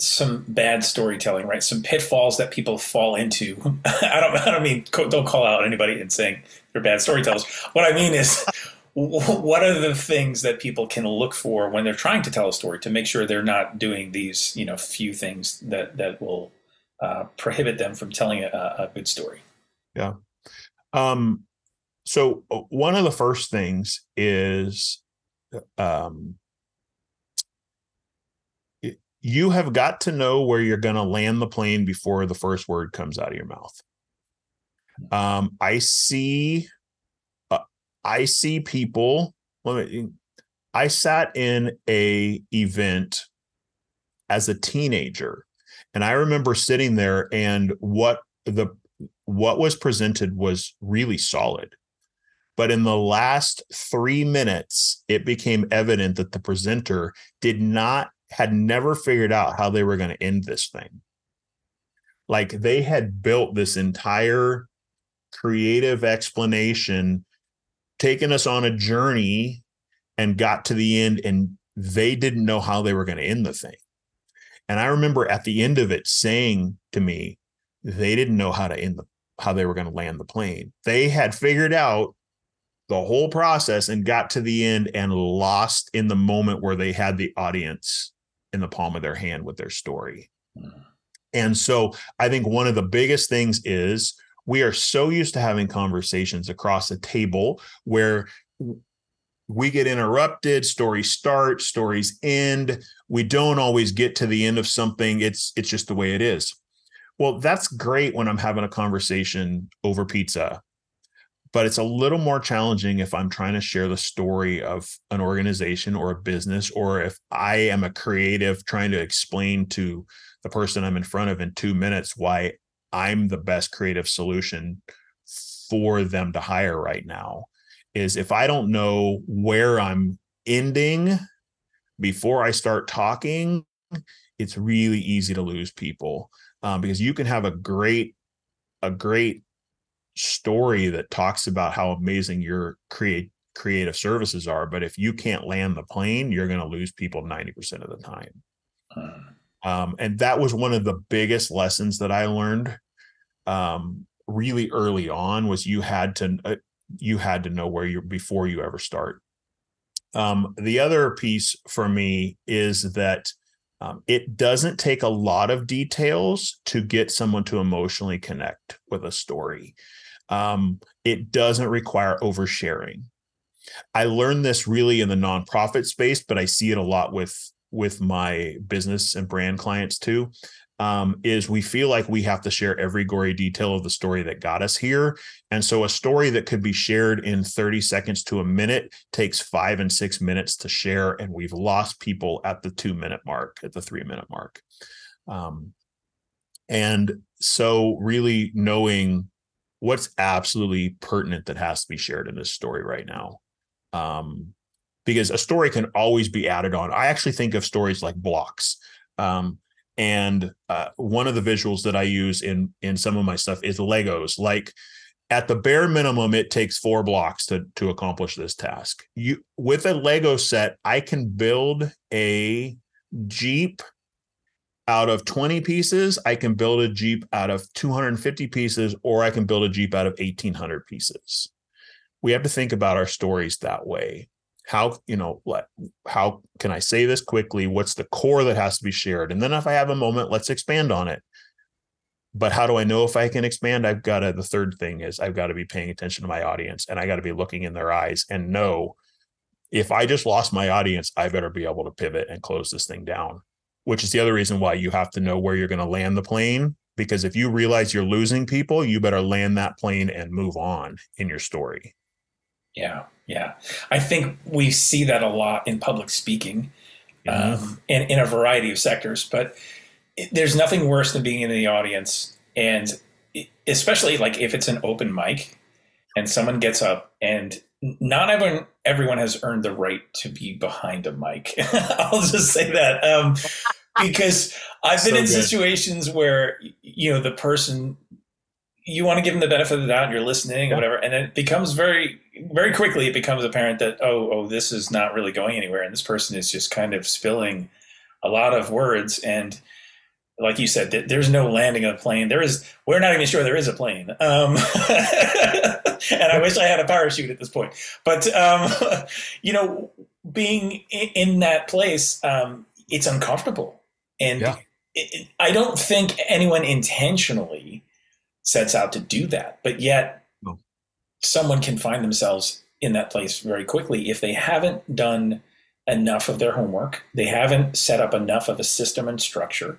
[0.00, 1.62] some bad storytelling, right?
[1.62, 3.56] Some pitfalls that people fall into.
[3.84, 7.44] I don't, I don't mean don't call out anybody and saying they're bad storytellers.
[7.72, 8.44] What I mean is,
[8.96, 12.52] what are the things that people can look for when they're trying to tell a
[12.52, 16.52] story to make sure they're not doing these, you know, few things that that will
[17.02, 18.46] uh, prohibit them from telling a,
[18.78, 19.40] a good story?
[19.94, 20.14] Yeah.
[20.92, 21.44] Um,
[22.06, 25.02] so uh, one of the first things is
[25.76, 26.36] um,
[29.20, 32.68] you have got to know where you're going to land the plane before the first
[32.68, 33.80] word comes out of your mouth.
[35.10, 36.68] Um, I see,
[38.04, 39.34] I see people.
[39.64, 40.08] Me,
[40.72, 43.22] I sat in a event
[44.28, 45.44] as a teenager,
[45.94, 48.76] and I remember sitting there, and what the
[49.24, 51.74] what was presented was really solid.
[52.56, 58.52] But in the last three minutes, it became evident that the presenter did not, had
[58.52, 61.00] never figured out how they were going to end this thing.
[62.28, 64.68] Like they had built this entire
[65.32, 67.24] creative explanation,
[67.98, 69.62] taken us on a journey
[70.18, 73.44] and got to the end, and they didn't know how they were going to end
[73.44, 73.74] the thing.
[74.68, 77.38] And I remember at the end of it saying to me,
[77.82, 79.04] they didn't know how to end the
[79.40, 80.72] how they were going to land the plane.
[80.84, 82.14] They had figured out
[82.88, 86.92] the whole process and got to the end and lost in the moment where they
[86.92, 88.12] had the audience
[88.52, 90.30] in the palm of their hand with their story.
[90.56, 90.84] Mm.
[91.32, 94.14] And so I think one of the biggest things is
[94.46, 98.28] we are so used to having conversations across a table where
[99.48, 102.82] we get interrupted stories start stories end.
[103.08, 105.20] We don't always get to the end of something.
[105.20, 106.54] It's it's just the way it is.
[107.18, 110.62] Well that's great when i'm having a conversation over pizza
[111.54, 115.20] but it's a little more challenging if I'm trying to share the story of an
[115.20, 120.04] organization or a business, or if I am a creative trying to explain to
[120.42, 122.54] the person I'm in front of in two minutes why
[122.94, 124.80] I'm the best creative solution
[125.68, 127.46] for them to hire right now.
[127.94, 131.18] Is if I don't know where I'm ending
[132.00, 133.64] before I start talking,
[134.38, 136.30] it's really easy to lose people
[136.62, 138.14] um, because you can have a great
[138.82, 139.42] a great
[140.16, 145.46] story that talks about how amazing your create creative services are but if you can't
[145.46, 148.42] land the plane you're going to lose people 90% of the time
[148.92, 149.68] hmm.
[149.68, 152.76] um, and that was one of the biggest lessons that i learned
[153.46, 156.56] um, really early on was you had to uh,
[156.98, 159.20] you had to know where you're before you ever start
[160.14, 163.32] um, the other piece for me is that
[163.80, 169.04] um, it doesn't take a lot of details to get someone to emotionally connect with
[169.04, 169.74] a story
[170.28, 173.04] um, it doesn't require oversharing.
[173.94, 177.52] I learned this really in the nonprofit space, but I see it a lot with
[177.70, 180.30] with my business and brand clients too.
[180.78, 184.22] Um, is we feel like we have to share every gory detail of the story
[184.24, 185.16] that got us here.
[185.50, 189.40] And so a story that could be shared in 30 seconds to a minute takes
[189.40, 191.12] five and six minutes to share.
[191.12, 194.60] And we've lost people at the two minute mark, at the three minute mark.
[195.28, 195.72] Um,
[196.68, 199.30] and so really knowing
[199.78, 203.38] what's absolutely pertinent that has to be shared in this story right now.
[203.92, 204.54] Um,
[205.06, 206.90] because a story can always be added on.
[206.90, 208.78] I actually think of stories like blocks.
[209.18, 209.58] Um,
[209.96, 213.62] and uh, one of the visuals that I use in in some of my stuff
[213.62, 214.38] is Legos.
[214.38, 214.72] Like
[215.30, 219.04] at the bare minimum, it takes four blocks to to accomplish this task.
[219.14, 222.76] You with a Lego set, I can build a
[223.26, 223.82] Jeep
[224.86, 226.18] out of 20 pieces.
[226.26, 229.94] I can build a Jeep out of 250 pieces, or I can build a Jeep
[229.94, 231.50] out of 1800 pieces.
[232.20, 234.28] We have to think about our stories that way
[234.66, 235.42] how you know
[236.06, 237.66] how can i say this quickly?
[237.66, 239.30] What's the core that has to be shared?
[239.30, 241.22] And then if i have a moment let's expand on it.
[242.34, 243.86] But how do i know if i can expand?
[243.86, 246.42] I've got to the third thing is i've got to be paying attention to my
[246.42, 248.96] audience and i got to be looking in their eyes and know
[249.70, 252.86] if i just lost my audience i better be able to pivot and close this
[252.86, 253.40] thing down
[253.84, 256.16] which is the other reason why you have to know where you're going to land
[256.16, 260.30] the plane because if you realize you're losing people you better land that plane and
[260.30, 261.94] move on in your story.
[262.74, 263.54] Yeah yeah,
[263.90, 266.72] I think we see that a lot in public speaking,
[267.28, 269.28] um, in in a variety of sectors.
[269.28, 269.56] But
[270.16, 272.92] it, there's nothing worse than being in the audience, and
[273.66, 275.58] especially like if it's an open mic,
[276.16, 277.60] and someone gets up and
[278.00, 281.54] not everyone everyone has earned the right to be behind a mic.
[281.72, 283.36] I'll just say that um,
[284.02, 285.28] because I've been so in good.
[285.28, 287.96] situations where you know the person
[288.84, 290.10] you want to give them the benefit of the doubt.
[290.10, 290.74] You're listening yeah.
[290.74, 292.20] or whatever, and it becomes very,
[292.52, 293.06] very quickly.
[293.06, 296.36] It becomes apparent that oh, oh, this is not really going anywhere, and this person
[296.36, 297.70] is just kind of spilling
[298.22, 299.18] a lot of words.
[299.20, 299.58] And
[300.38, 302.28] like you said, there's no landing of a plane.
[302.28, 302.64] There is.
[302.86, 304.10] We're not even sure there is a plane.
[304.20, 304.56] Um,
[306.10, 307.72] and I wish I had a parachute at this point.
[308.04, 308.70] But um,
[309.42, 309.90] you know,
[310.30, 313.80] being in that place, um, it's uncomfortable,
[314.20, 314.56] and yeah.
[314.94, 317.82] it, I don't think anyone intentionally
[318.44, 319.58] sets out to do that.
[319.64, 320.58] But yet, no.
[321.22, 325.42] someone can find themselves in that place very quickly if they haven't done
[325.86, 329.78] enough of their homework, they haven't set up enough of a system and structure,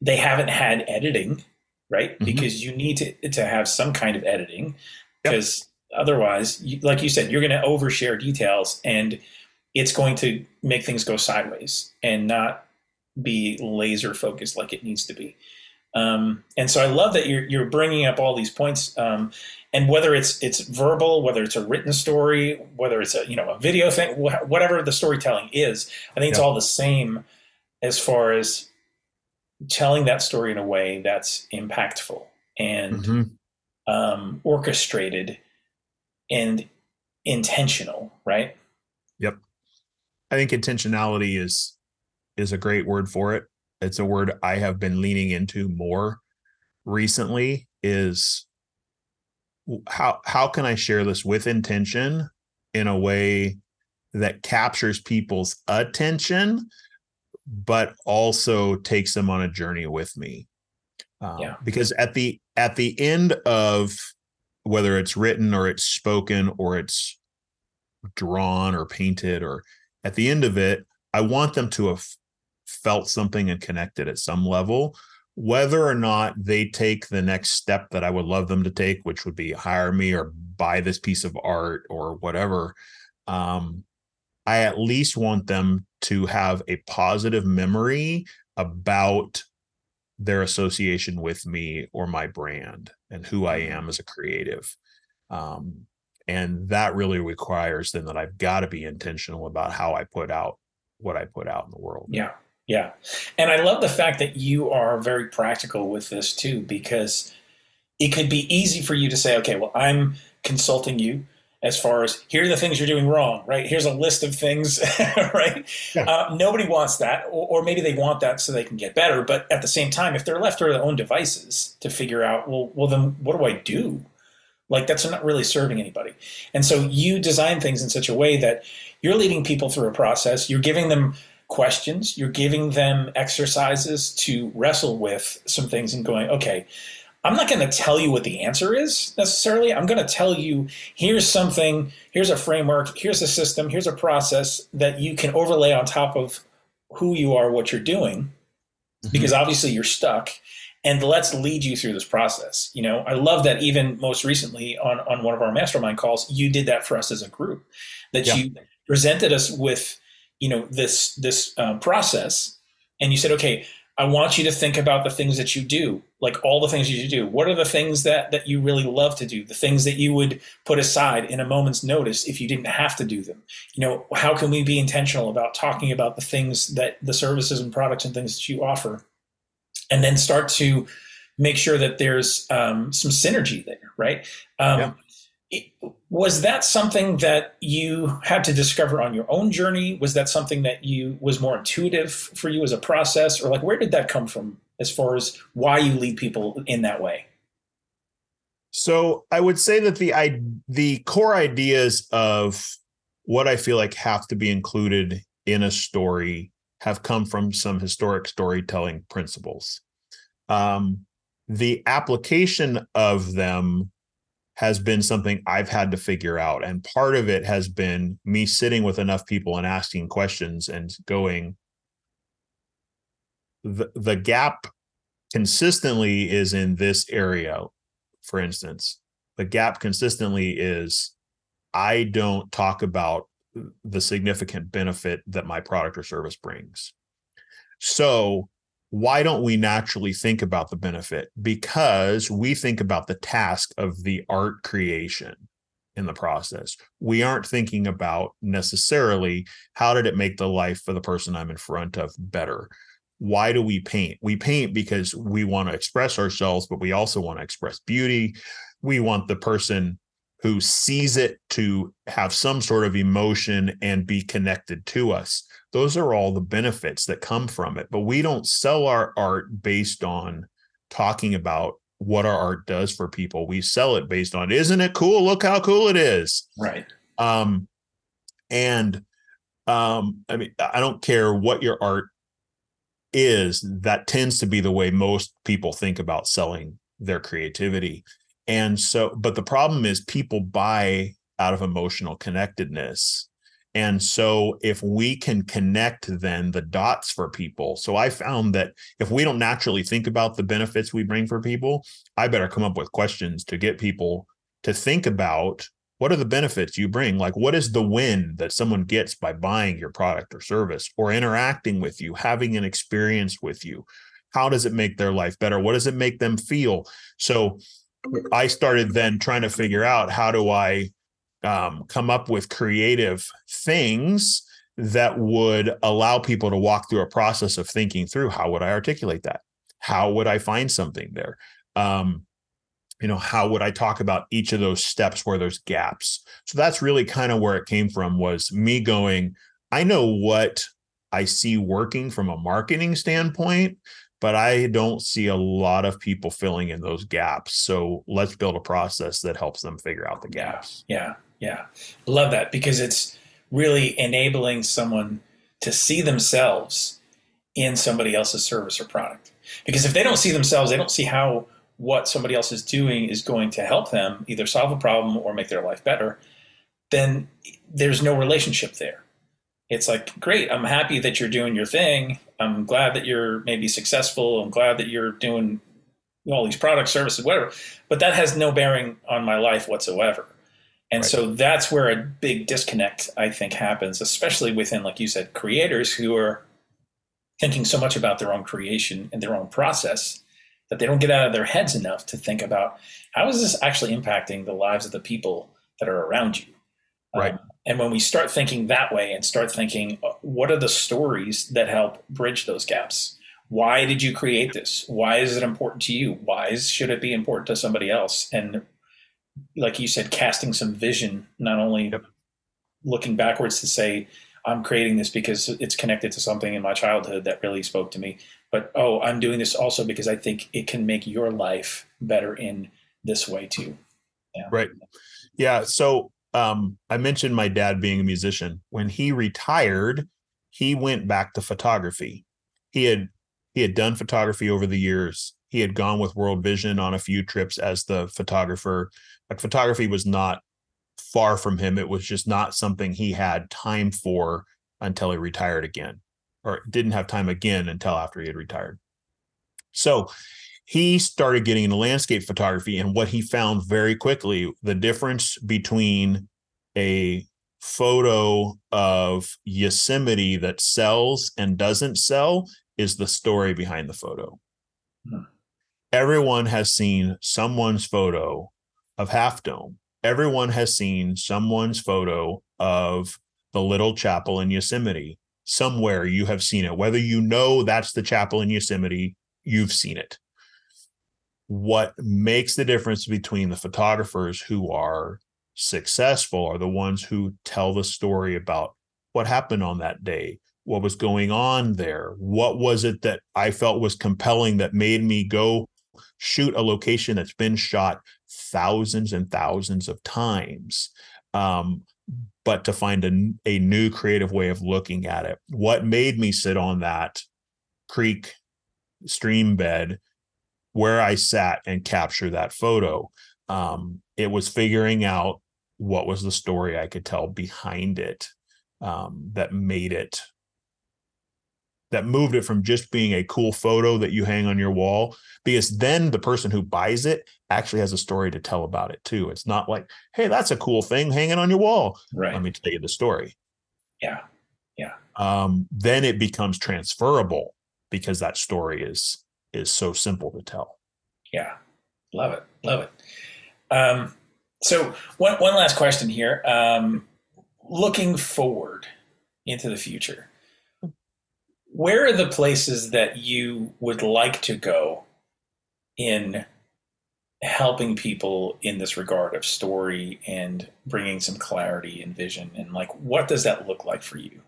[0.00, 1.42] they haven't had editing,
[1.90, 2.14] right?
[2.14, 2.24] Mm-hmm.
[2.24, 4.74] Because you need to, to have some kind of editing
[5.22, 6.00] because yep.
[6.00, 9.18] otherwise, you, like you said, you're going to overshare details and
[9.74, 12.66] it's going to make things go sideways and not
[13.20, 15.36] be laser focused like it needs to be.
[15.94, 18.96] Um, and so I love that you're you're bringing up all these points.
[18.98, 19.30] Um,
[19.72, 23.50] and whether it's it's verbal, whether it's a written story, whether it's a you know
[23.50, 27.24] a video thing, wh- whatever the storytelling is, I think it's all the same
[27.82, 28.68] as far as
[29.68, 32.22] telling that story in a way that's impactful
[32.58, 33.92] and mm-hmm.
[33.92, 35.38] um, orchestrated
[36.30, 36.68] and
[37.24, 38.56] intentional, right?
[39.20, 39.38] Yep.
[40.30, 41.76] I think intentionality is
[42.36, 43.46] is a great word for it
[43.80, 46.18] it's a word I have been leaning into more
[46.84, 48.46] recently is
[49.88, 52.28] how how can I share this with intention
[52.72, 53.58] in a way
[54.12, 56.68] that captures people's attention
[57.46, 60.46] but also takes them on a journey with me
[61.20, 61.56] um, yeah.
[61.64, 63.94] because at the at the end of
[64.62, 67.18] whether it's written or it's spoken or it's
[68.14, 69.62] drawn or painted or
[70.04, 72.06] at the end of it i want them to have
[72.84, 74.94] felt something and connected at some level
[75.36, 79.00] whether or not they take the next step that I would love them to take,
[79.02, 82.74] which would be hire me or buy this piece of art or whatever,
[83.26, 83.84] um,
[84.46, 88.26] I at least want them to have a positive memory
[88.56, 89.42] about
[90.18, 94.76] their association with me or my brand and who I am as a creative.
[95.30, 95.86] Um,
[96.28, 100.30] and that really requires then that I've got to be intentional about how I put
[100.30, 100.58] out
[100.98, 102.06] what I put out in the world.
[102.10, 102.32] Yeah.
[102.66, 102.92] Yeah.
[103.36, 107.32] And I love the fact that you are very practical with this too, because
[107.98, 111.26] it could be easy for you to say, okay, well, I'm consulting you
[111.62, 113.66] as far as here are the things you're doing wrong, right?
[113.66, 114.80] Here's a list of things,
[115.34, 115.66] right?
[115.94, 116.04] Yeah.
[116.04, 119.22] Uh, nobody wants that, or, or, maybe they want that so they can get better.
[119.22, 122.48] But at the same time, if they're left to their own devices to figure out,
[122.50, 124.04] well, well, then what do I do?
[124.68, 126.12] Like that's not really serving anybody.
[126.52, 128.64] And so you design things in such a way that
[129.00, 130.50] you're leading people through a process.
[130.50, 131.14] You're giving them
[131.54, 132.18] questions.
[132.18, 136.66] You're giving them exercises to wrestle with some things and going, okay,
[137.22, 139.72] I'm not going to tell you what the answer is necessarily.
[139.72, 143.92] I'm going to tell you here's something, here's a framework, here's a system, here's a
[143.92, 146.40] process that you can overlay on top of
[146.90, 148.32] who you are, what you're doing.
[149.04, 149.12] mm-hmm.
[149.12, 150.30] because obviously you're stuck
[150.82, 152.70] and let's lead you through this process.
[152.74, 156.30] You know, I love that even most recently on, on one of our mastermind calls,
[156.30, 157.64] you did that for us as a group,
[158.12, 158.34] that yeah.
[158.34, 158.54] you
[158.86, 159.98] presented us with,
[160.44, 162.58] you know, this, this uh, process.
[163.00, 163.64] And you said, okay,
[163.96, 166.90] I want you to think about the things that you do, like all the things
[166.90, 167.26] you do.
[167.26, 169.44] What are the things that that you really love to do?
[169.44, 172.96] The things that you would put aside in a moment's notice if you didn't have
[172.96, 173.42] to do them.
[173.74, 177.60] You know, how can we be intentional about talking about the things that the services
[177.60, 179.04] and products and things that you offer,
[179.92, 180.88] and then start to
[181.38, 184.26] make sure that there's um, some synergy there, right?
[184.58, 184.92] Um, yeah
[186.10, 189.96] was that something that you had to discover on your own journey?
[189.96, 193.40] Was that something that you was more intuitive for you as a process?
[193.40, 196.82] Or like where did that come from as far as why you lead people in
[196.82, 197.26] that way?
[198.70, 202.68] So i would say that the I, the core ideas of
[203.24, 207.80] what i feel like have to be included in a story have come from some
[207.80, 209.80] historic storytelling principles.
[210.50, 211.06] Um,
[211.48, 213.90] the application of them
[214.56, 216.64] has been something I've had to figure out.
[216.64, 220.94] And part of it has been me sitting with enough people and asking questions and
[221.06, 221.56] going,
[223.64, 224.66] the, the gap
[225.32, 227.64] consistently is in this area,
[228.22, 229.00] for instance.
[229.36, 231.12] The gap consistently is
[231.72, 233.28] I don't talk about
[233.84, 236.92] the significant benefit that my product or service brings.
[237.80, 238.48] So
[238.94, 241.28] why don't we naturally think about the benefit?
[241.42, 245.34] Because we think about the task of the art creation
[245.96, 246.76] in the process.
[247.00, 251.50] We aren't thinking about necessarily how did it make the life for the person I'm
[251.50, 252.68] in front of better?
[253.18, 254.18] Why do we paint?
[254.22, 258.36] We paint because we want to express ourselves, but we also want to express beauty.
[258.80, 259.98] We want the person
[260.42, 265.42] who sees it to have some sort of emotion and be connected to us
[265.74, 269.62] those are all the benefits that come from it but we don't sell our art
[269.62, 270.46] based on
[270.88, 273.46] talking about what our art does for people.
[273.46, 275.24] We sell it based on isn't it cool?
[275.24, 276.48] Look how cool it is.
[276.58, 276.86] Right.
[277.18, 277.68] Um
[278.50, 279.02] and
[279.66, 282.04] um i mean i don't care what your art
[283.14, 288.04] is that tends to be the way most people think about selling their creativity.
[288.46, 293.28] And so but the problem is people buy out of emotional connectedness
[293.74, 297.76] and so if we can connect then the dots for people.
[297.76, 301.40] So I found that if we don't naturally think about the benefits we bring for
[301.40, 301.84] people,
[302.16, 304.26] I better come up with questions to get people
[304.62, 305.68] to think about
[305.98, 307.18] what are the benefits you bring?
[307.18, 311.12] Like what is the win that someone gets by buying your product or service or
[311.12, 313.84] interacting with you, having an experience with you?
[314.32, 315.58] How does it make their life better?
[315.58, 316.86] What does it make them feel?
[317.18, 317.58] So
[318.32, 320.90] I started then trying to figure out how do I
[321.44, 324.42] um, come up with creative things
[324.76, 328.70] that would allow people to walk through a process of thinking through how would I
[328.70, 329.42] articulate that?
[329.78, 331.38] How would I find something there?
[331.76, 332.26] Um,
[333.00, 336.24] you know, how would I talk about each of those steps where there's gaps?
[336.46, 339.36] So that's really kind of where it came from was me going,
[339.70, 340.64] I know what
[341.12, 343.78] I see working from a marketing standpoint,
[344.20, 347.54] but I don't see a lot of people filling in those gaps.
[347.54, 350.84] So let's build a process that helps them figure out the gaps.
[350.88, 351.04] Yeah.
[351.08, 351.14] Yeah,
[352.06, 353.18] love that because it's
[353.50, 355.20] really enabling someone
[355.60, 357.00] to see themselves
[357.54, 359.32] in somebody else's service or product.
[359.64, 363.08] Because if they don't see themselves, they don't see how what somebody else is doing
[363.08, 366.18] is going to help them either solve a problem or make their life better,
[366.90, 367.28] then
[367.72, 369.02] there's no relationship there.
[369.70, 372.18] It's like, great, I'm happy that you're doing your thing.
[372.38, 374.42] I'm glad that you're maybe successful.
[374.42, 375.60] I'm glad that you're doing
[376.26, 377.50] all these products, services, whatever.
[377.88, 380.26] But that has no bearing on my life whatsoever.
[380.94, 381.10] And right.
[381.10, 385.92] so that's where a big disconnect, I think, happens, especially within, like you said, creators
[385.92, 386.44] who are
[387.40, 390.20] thinking so much about their own creation and their own process
[390.70, 392.78] that they don't get out of their heads enough to think about
[393.12, 396.54] how is this actually impacting the lives of the people that are around you.
[397.14, 397.32] Right.
[397.32, 400.68] Um, and when we start thinking that way and start thinking, uh, what are the
[400.68, 403.18] stories that help bridge those gaps?
[403.48, 404.84] Why did you create this?
[404.86, 406.12] Why is it important to you?
[406.24, 408.28] Why should it be important to somebody else?
[408.32, 408.62] And
[409.56, 412.04] like you said, casting some vision, not only yep.
[412.84, 414.08] looking backwards to say,
[414.46, 417.98] I'm creating this because it's connected to something in my childhood that really spoke to
[417.98, 418.18] me,
[418.52, 422.34] but oh, I'm doing this also because I think it can make your life better
[422.34, 422.70] in
[423.04, 423.76] this way too.
[424.34, 424.48] Yeah.
[424.50, 424.70] Right.
[425.36, 425.64] Yeah.
[425.64, 428.60] So um, I mentioned my dad being a musician.
[428.70, 430.08] When he retired,
[430.50, 432.26] he went back to photography.
[432.70, 433.08] He had
[433.54, 435.34] he had done photography over the years.
[435.48, 438.90] He had gone with World Vision on a few trips as the photographer
[439.30, 440.40] like photography was not
[440.98, 441.78] far from him.
[441.78, 444.44] It was just not something he had time for
[444.80, 446.00] until he retired again,
[446.42, 448.78] or didn't have time again until after he had retired.
[449.72, 450.10] So
[450.66, 456.28] he started getting into landscape photography and what he found very quickly the difference between
[456.76, 457.26] a
[457.60, 464.38] photo of Yosemite that sells and doesn't sell is the story behind the photo.
[465.08, 465.22] Hmm.
[465.92, 468.50] Everyone has seen someone's photo
[468.98, 469.78] of Half Dome.
[470.02, 473.18] Everyone has seen someone's photo of
[473.52, 475.18] the little chapel in Yosemite.
[475.44, 476.76] Somewhere you have seen it.
[476.76, 480.18] Whether you know that's the chapel in Yosemite, you've seen it.
[481.46, 485.20] What makes the difference between the photographers who are
[485.54, 488.74] successful are the ones who tell the story about
[489.12, 493.50] what happened on that day, what was going on there, what was it that I
[493.50, 495.68] felt was compelling that made me go
[496.18, 498.00] shoot a location that's been shot
[498.34, 500.90] thousands and thousands of times.
[501.32, 501.82] Um,
[502.44, 505.38] but to find a, a new creative way of looking at it.
[505.48, 507.22] What made me sit on that
[507.88, 508.34] creek
[509.06, 509.98] stream bed
[510.72, 513.10] where I sat and capture that photo?
[513.48, 515.40] Um, it was figuring out
[515.78, 518.28] what was the story I could tell behind it
[518.80, 520.20] um, that made it
[521.94, 525.16] that moved it from just being a cool photo that you hang on your wall
[525.44, 529.02] because then the person who buys it actually has a story to tell about it
[529.04, 529.30] too.
[529.30, 531.98] It's not like hey that's a cool thing hanging on your wall.
[532.12, 532.32] Right.
[532.32, 533.36] let me tell you the story.
[534.02, 534.20] Yeah.
[534.76, 534.94] Yeah.
[535.16, 537.54] Um, then it becomes transferable
[537.90, 540.78] because that story is is so simple to tell.
[541.32, 541.54] Yeah.
[542.12, 542.42] Love it.
[542.64, 543.74] Love it.
[543.74, 544.14] Um,
[544.62, 546.42] so one, one last question here.
[546.44, 547.06] Um,
[547.68, 548.86] looking forward
[549.46, 550.28] into the future,
[551.74, 555.02] where are the places that you would like to go
[555.96, 556.44] in
[557.42, 562.48] helping people in this regard of story and bringing some clarity and vision?
[562.54, 564.40] And like what does that look like for you?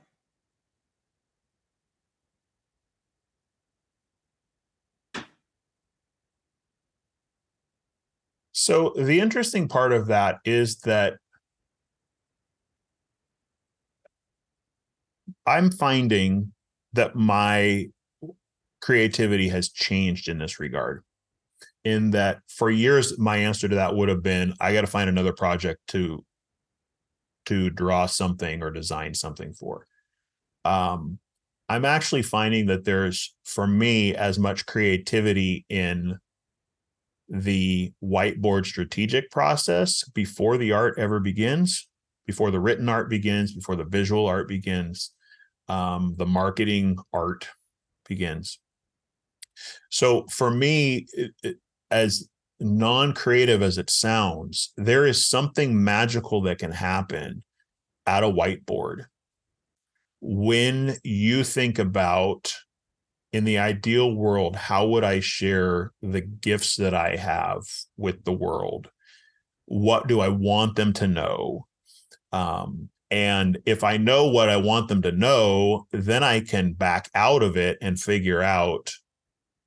[8.52, 11.16] So the interesting part of that is that
[15.44, 16.52] I'm finding
[16.96, 17.86] that my
[18.80, 21.02] creativity has changed in this regard.
[21.84, 25.08] In that for years, my answer to that would have been I got to find
[25.08, 26.24] another project to
[27.46, 29.86] to draw something or design something for.
[30.64, 31.18] Um,
[31.68, 36.18] I'm actually finding that there's, for me, as much creativity in
[37.28, 41.88] the whiteboard strategic process before the art ever begins,
[42.26, 45.12] before the written art begins, before the visual art begins,
[45.68, 47.48] um, the marketing art
[48.08, 48.58] begins.
[49.90, 51.56] So for me, it, it,
[51.90, 52.28] as
[52.60, 57.42] non-creative as it sounds, there is something magical that can happen
[58.06, 59.06] at a whiteboard
[60.20, 62.52] when you think about
[63.32, 67.62] in the ideal world, how would I share the gifts that I have
[67.96, 68.88] with the world?
[69.66, 71.66] What do I want them to know?
[72.32, 77.08] Um, and if I know what I want them to know, then I can back
[77.14, 78.92] out of it and figure out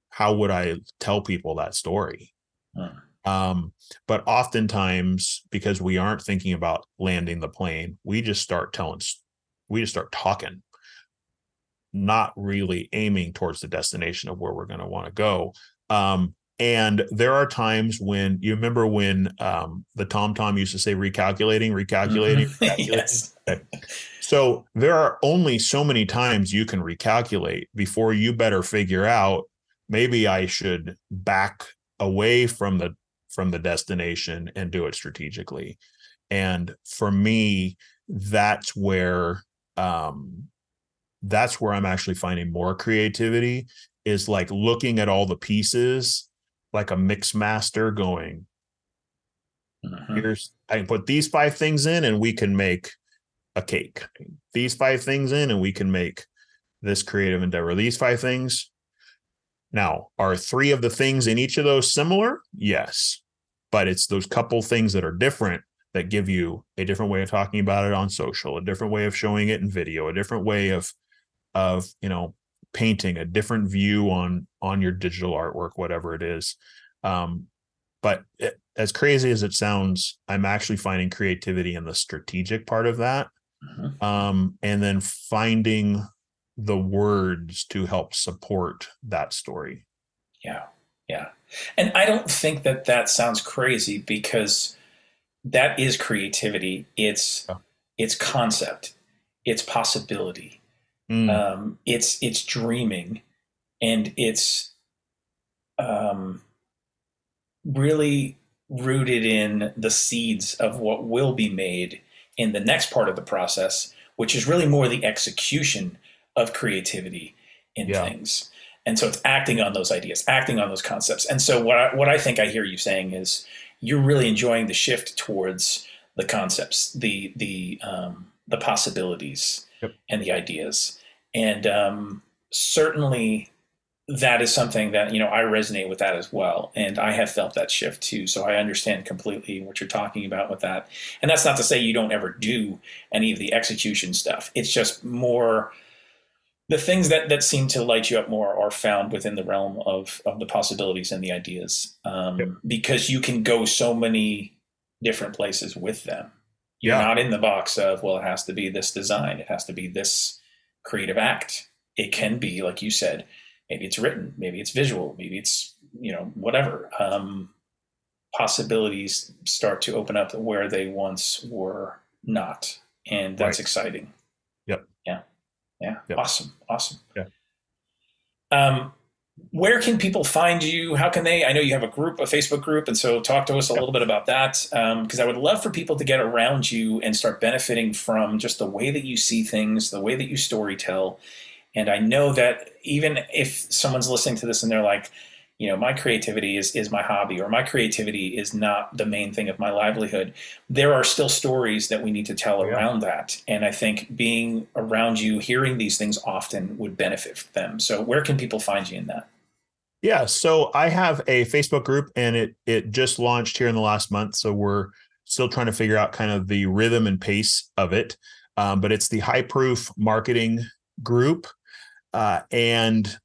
[0.09, 2.33] how would I tell people that story.
[2.75, 3.29] Hmm.
[3.29, 3.73] Um,
[4.07, 9.01] but oftentimes, because we aren't thinking about landing the plane, we just start telling,
[9.67, 10.61] we just start talking
[11.93, 15.53] not really aiming towards the destination of where we're going to want to go.
[15.89, 20.79] Um, and there are times when you remember when um, the Tom Tom used to
[20.79, 22.63] say recalculating, recalculating, mm-hmm.
[22.63, 22.87] recalculating.
[22.87, 23.35] yes.
[23.47, 23.61] Okay.
[24.19, 29.45] So there are only so many times you can recalculate before you better figure out
[29.87, 31.65] maybe I should back
[31.99, 32.95] away from the
[33.29, 35.77] from the destination and do it strategically.
[36.29, 39.43] And for me, that's where
[39.77, 40.49] um,
[41.23, 43.67] that's where I'm actually finding more creativity
[44.05, 46.28] is like looking at all the pieces
[46.73, 48.45] like a mix master going
[49.85, 50.15] mm-hmm.
[50.15, 52.91] here's I can put these five things in and we can make
[53.55, 54.05] a cake.
[54.53, 56.25] These five things in and we can make
[56.81, 57.75] this creative endeavor.
[57.75, 58.71] These five things.
[59.71, 62.41] Now, are three of the things in each of those similar?
[62.55, 63.21] Yes.
[63.71, 65.61] But it's those couple things that are different
[65.93, 69.05] that give you a different way of talking about it on social, a different way
[69.05, 70.91] of showing it in video, a different way of
[71.55, 72.35] of you know
[72.73, 76.55] painting a different view on on your digital artwork whatever it is.
[77.03, 77.47] Um
[78.01, 82.85] but it, as crazy as it sounds i'm actually finding creativity in the strategic part
[82.85, 83.27] of that.
[83.63, 84.03] Mm-hmm.
[84.03, 86.05] um and then finding
[86.57, 89.85] the words to help support that story.
[90.43, 90.63] Yeah
[91.07, 91.29] yeah.
[91.77, 94.77] And i don't think that that sounds crazy because
[95.43, 96.85] that is creativity.
[96.97, 97.55] It's yeah.
[97.97, 98.93] it's concept.
[99.45, 100.58] It's possibility
[101.09, 101.29] Mm.
[101.29, 103.21] Um, it's it's dreaming,
[103.81, 104.71] and it's
[105.77, 106.41] um,
[107.65, 108.37] really
[108.69, 112.01] rooted in the seeds of what will be made
[112.37, 115.97] in the next part of the process, which is really more the execution
[116.35, 117.35] of creativity
[117.75, 118.07] in yeah.
[118.07, 118.51] things.
[118.85, 121.25] And so it's acting on those ideas, acting on those concepts.
[121.25, 123.45] And so what I, what I think I hear you saying is
[123.81, 129.93] you're really enjoying the shift towards the concepts, the the um, the possibilities, yep.
[130.09, 130.98] and the ideas.
[131.33, 133.49] And um, certainly
[134.17, 137.29] that is something that you know I resonate with that as well, and I have
[137.29, 138.25] felt that shift too.
[138.25, 140.89] So I understand completely what you're talking about with that.
[141.21, 142.79] And that's not to say you don't ever do
[143.13, 144.51] any of the execution stuff.
[144.55, 145.71] It's just more
[146.69, 149.79] the things that that seem to light you up more are found within the realm
[149.85, 152.49] of of the possibilities and the ideas, um, yep.
[152.65, 154.57] because you can go so many
[155.03, 156.31] different places with them.
[156.81, 157.05] You're yeah.
[157.05, 159.73] not in the box of well, it has to be this design, it has to
[159.73, 160.38] be this
[160.89, 161.69] creative act.
[161.95, 163.25] It can be like you said
[163.69, 166.89] maybe it's written maybe it's visual maybe it's you know whatever.
[166.99, 167.49] Um,
[168.35, 172.79] possibilities start to open up where they once were not
[173.09, 173.59] and that's right.
[173.59, 174.13] exciting.
[174.67, 174.85] Yep.
[175.05, 175.21] Yeah.
[175.81, 175.95] Yeah.
[176.09, 176.17] Yep.
[176.17, 176.53] awesome.
[176.67, 176.99] Awesome.
[177.15, 177.25] Yeah.
[178.51, 178.93] Um,
[179.51, 180.95] where can people find you?
[180.95, 183.45] How can they i know you have a group a facebook group and so talk
[183.47, 186.03] to us a little bit about that because um, i would love for people to
[186.03, 189.99] get around you and start benefiting from just the way that you see things the
[190.01, 191.19] way that you story tell.
[191.75, 195.11] And I know that even if someone's listening to this and they're like,
[195.59, 199.33] you know, my creativity is is my hobby or my creativity is not the main
[199.33, 200.33] thing of my livelihood,
[200.69, 202.71] there are still stories that we need to tell yeah.
[202.71, 203.41] around that.
[203.47, 207.79] And I think being around you, hearing these things often would benefit them.
[207.79, 209.29] So where can people find you in that?
[210.01, 213.81] Yeah, so I have a Facebook group and it it just launched here in the
[213.81, 214.35] last month.
[214.35, 214.87] So we're
[215.25, 218.17] still trying to figure out kind of the rhythm and pace of it.
[218.55, 220.59] Um, but it's the high proof marketing
[221.03, 221.47] group.
[222.13, 223.19] Uh, and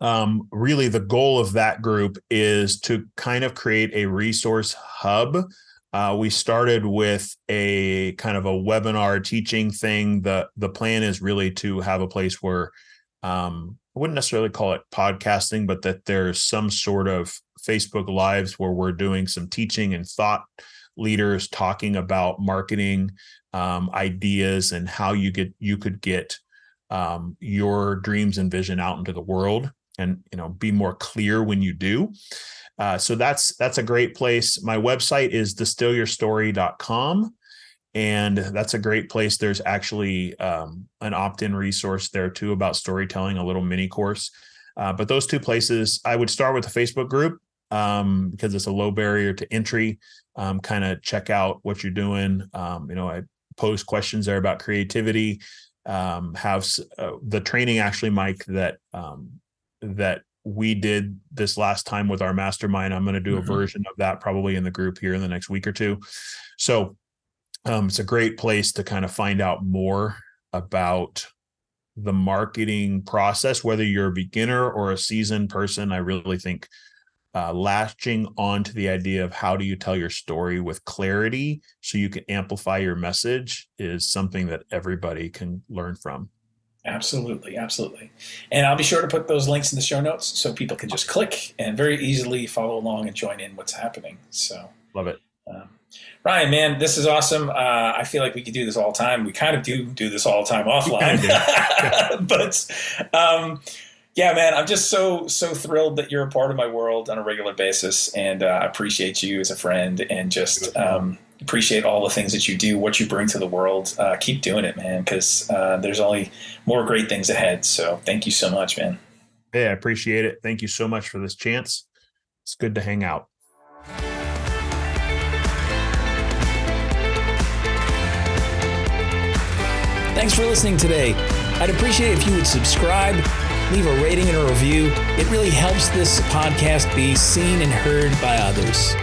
[0.00, 5.44] um, really, the goal of that group is to kind of create a resource hub.
[5.92, 10.22] Uh, we started with a kind of a webinar teaching thing.
[10.22, 12.70] The the plan is really to have a place where
[13.22, 18.58] um, I wouldn't necessarily call it podcasting, but that there's some sort of Facebook lives
[18.58, 20.44] where we're doing some teaching and thought
[20.96, 23.10] leaders talking about marketing
[23.52, 26.38] um, ideas and how you get you could get
[26.88, 29.70] um, your dreams and vision out into the world
[30.00, 32.12] and you know be more clear when you do.
[32.78, 34.62] Uh, so that's that's a great place.
[34.62, 37.34] My website is distillyourstory.com
[37.94, 39.36] and that's a great place.
[39.36, 44.30] There's actually um, an opt-in resource there too about storytelling a little mini course.
[44.76, 47.38] Uh, but those two places i would start with the facebook group
[47.72, 49.98] um, because it's a low barrier to entry.
[50.36, 52.48] Um, kind of check out what you're doing.
[52.54, 53.22] Um, you know i
[53.56, 55.40] post questions there about creativity.
[55.86, 56.66] Um, have
[56.98, 59.40] uh, the training actually, Mike, that um,
[59.82, 62.94] that we did this last time with our mastermind.
[62.94, 63.50] I'm going to do mm-hmm.
[63.50, 65.98] a version of that probably in the group here in the next week or two.
[66.58, 66.96] So
[67.64, 70.16] um, it's a great place to kind of find out more
[70.52, 71.26] about
[71.96, 75.92] the marketing process, whether you're a beginner or a seasoned person.
[75.92, 76.66] I really think
[77.34, 81.60] uh, latching on to the idea of how do you tell your story with clarity
[81.80, 86.30] so you can amplify your message is something that everybody can learn from.
[86.84, 88.10] Absolutely, absolutely.
[88.50, 90.88] And I'll be sure to put those links in the show notes so people can
[90.88, 94.18] just click and very easily follow along and join in what's happening.
[94.30, 95.20] So love it.
[95.46, 95.68] Um,
[96.24, 97.50] Ryan, man, this is awesome.
[97.50, 97.52] Uh,
[97.96, 99.24] I feel like we could do this all the time.
[99.24, 101.20] We kind of do do this all the time offline,
[102.28, 102.66] but
[103.14, 103.60] um,
[104.14, 107.18] yeah, man, I'm just so so thrilled that you're a part of my world on
[107.18, 111.84] a regular basis, and uh, I appreciate you as a friend, and just um, appreciate
[111.84, 113.94] all the things that you do, what you bring to the world.
[113.98, 116.30] Uh, keep doing it, man, because uh, there's only
[116.66, 117.64] more great things ahead.
[117.64, 118.98] So, thank you so much, man.
[119.52, 120.38] Hey, I appreciate it.
[120.42, 121.86] Thank you so much for this chance.
[122.44, 123.28] It's good to hang out.
[130.14, 131.14] Thanks for listening today.
[131.60, 133.24] I'd appreciate if you would subscribe
[133.70, 134.90] leave a rating and a review.
[135.16, 138.94] It really helps this podcast be seen and heard by others.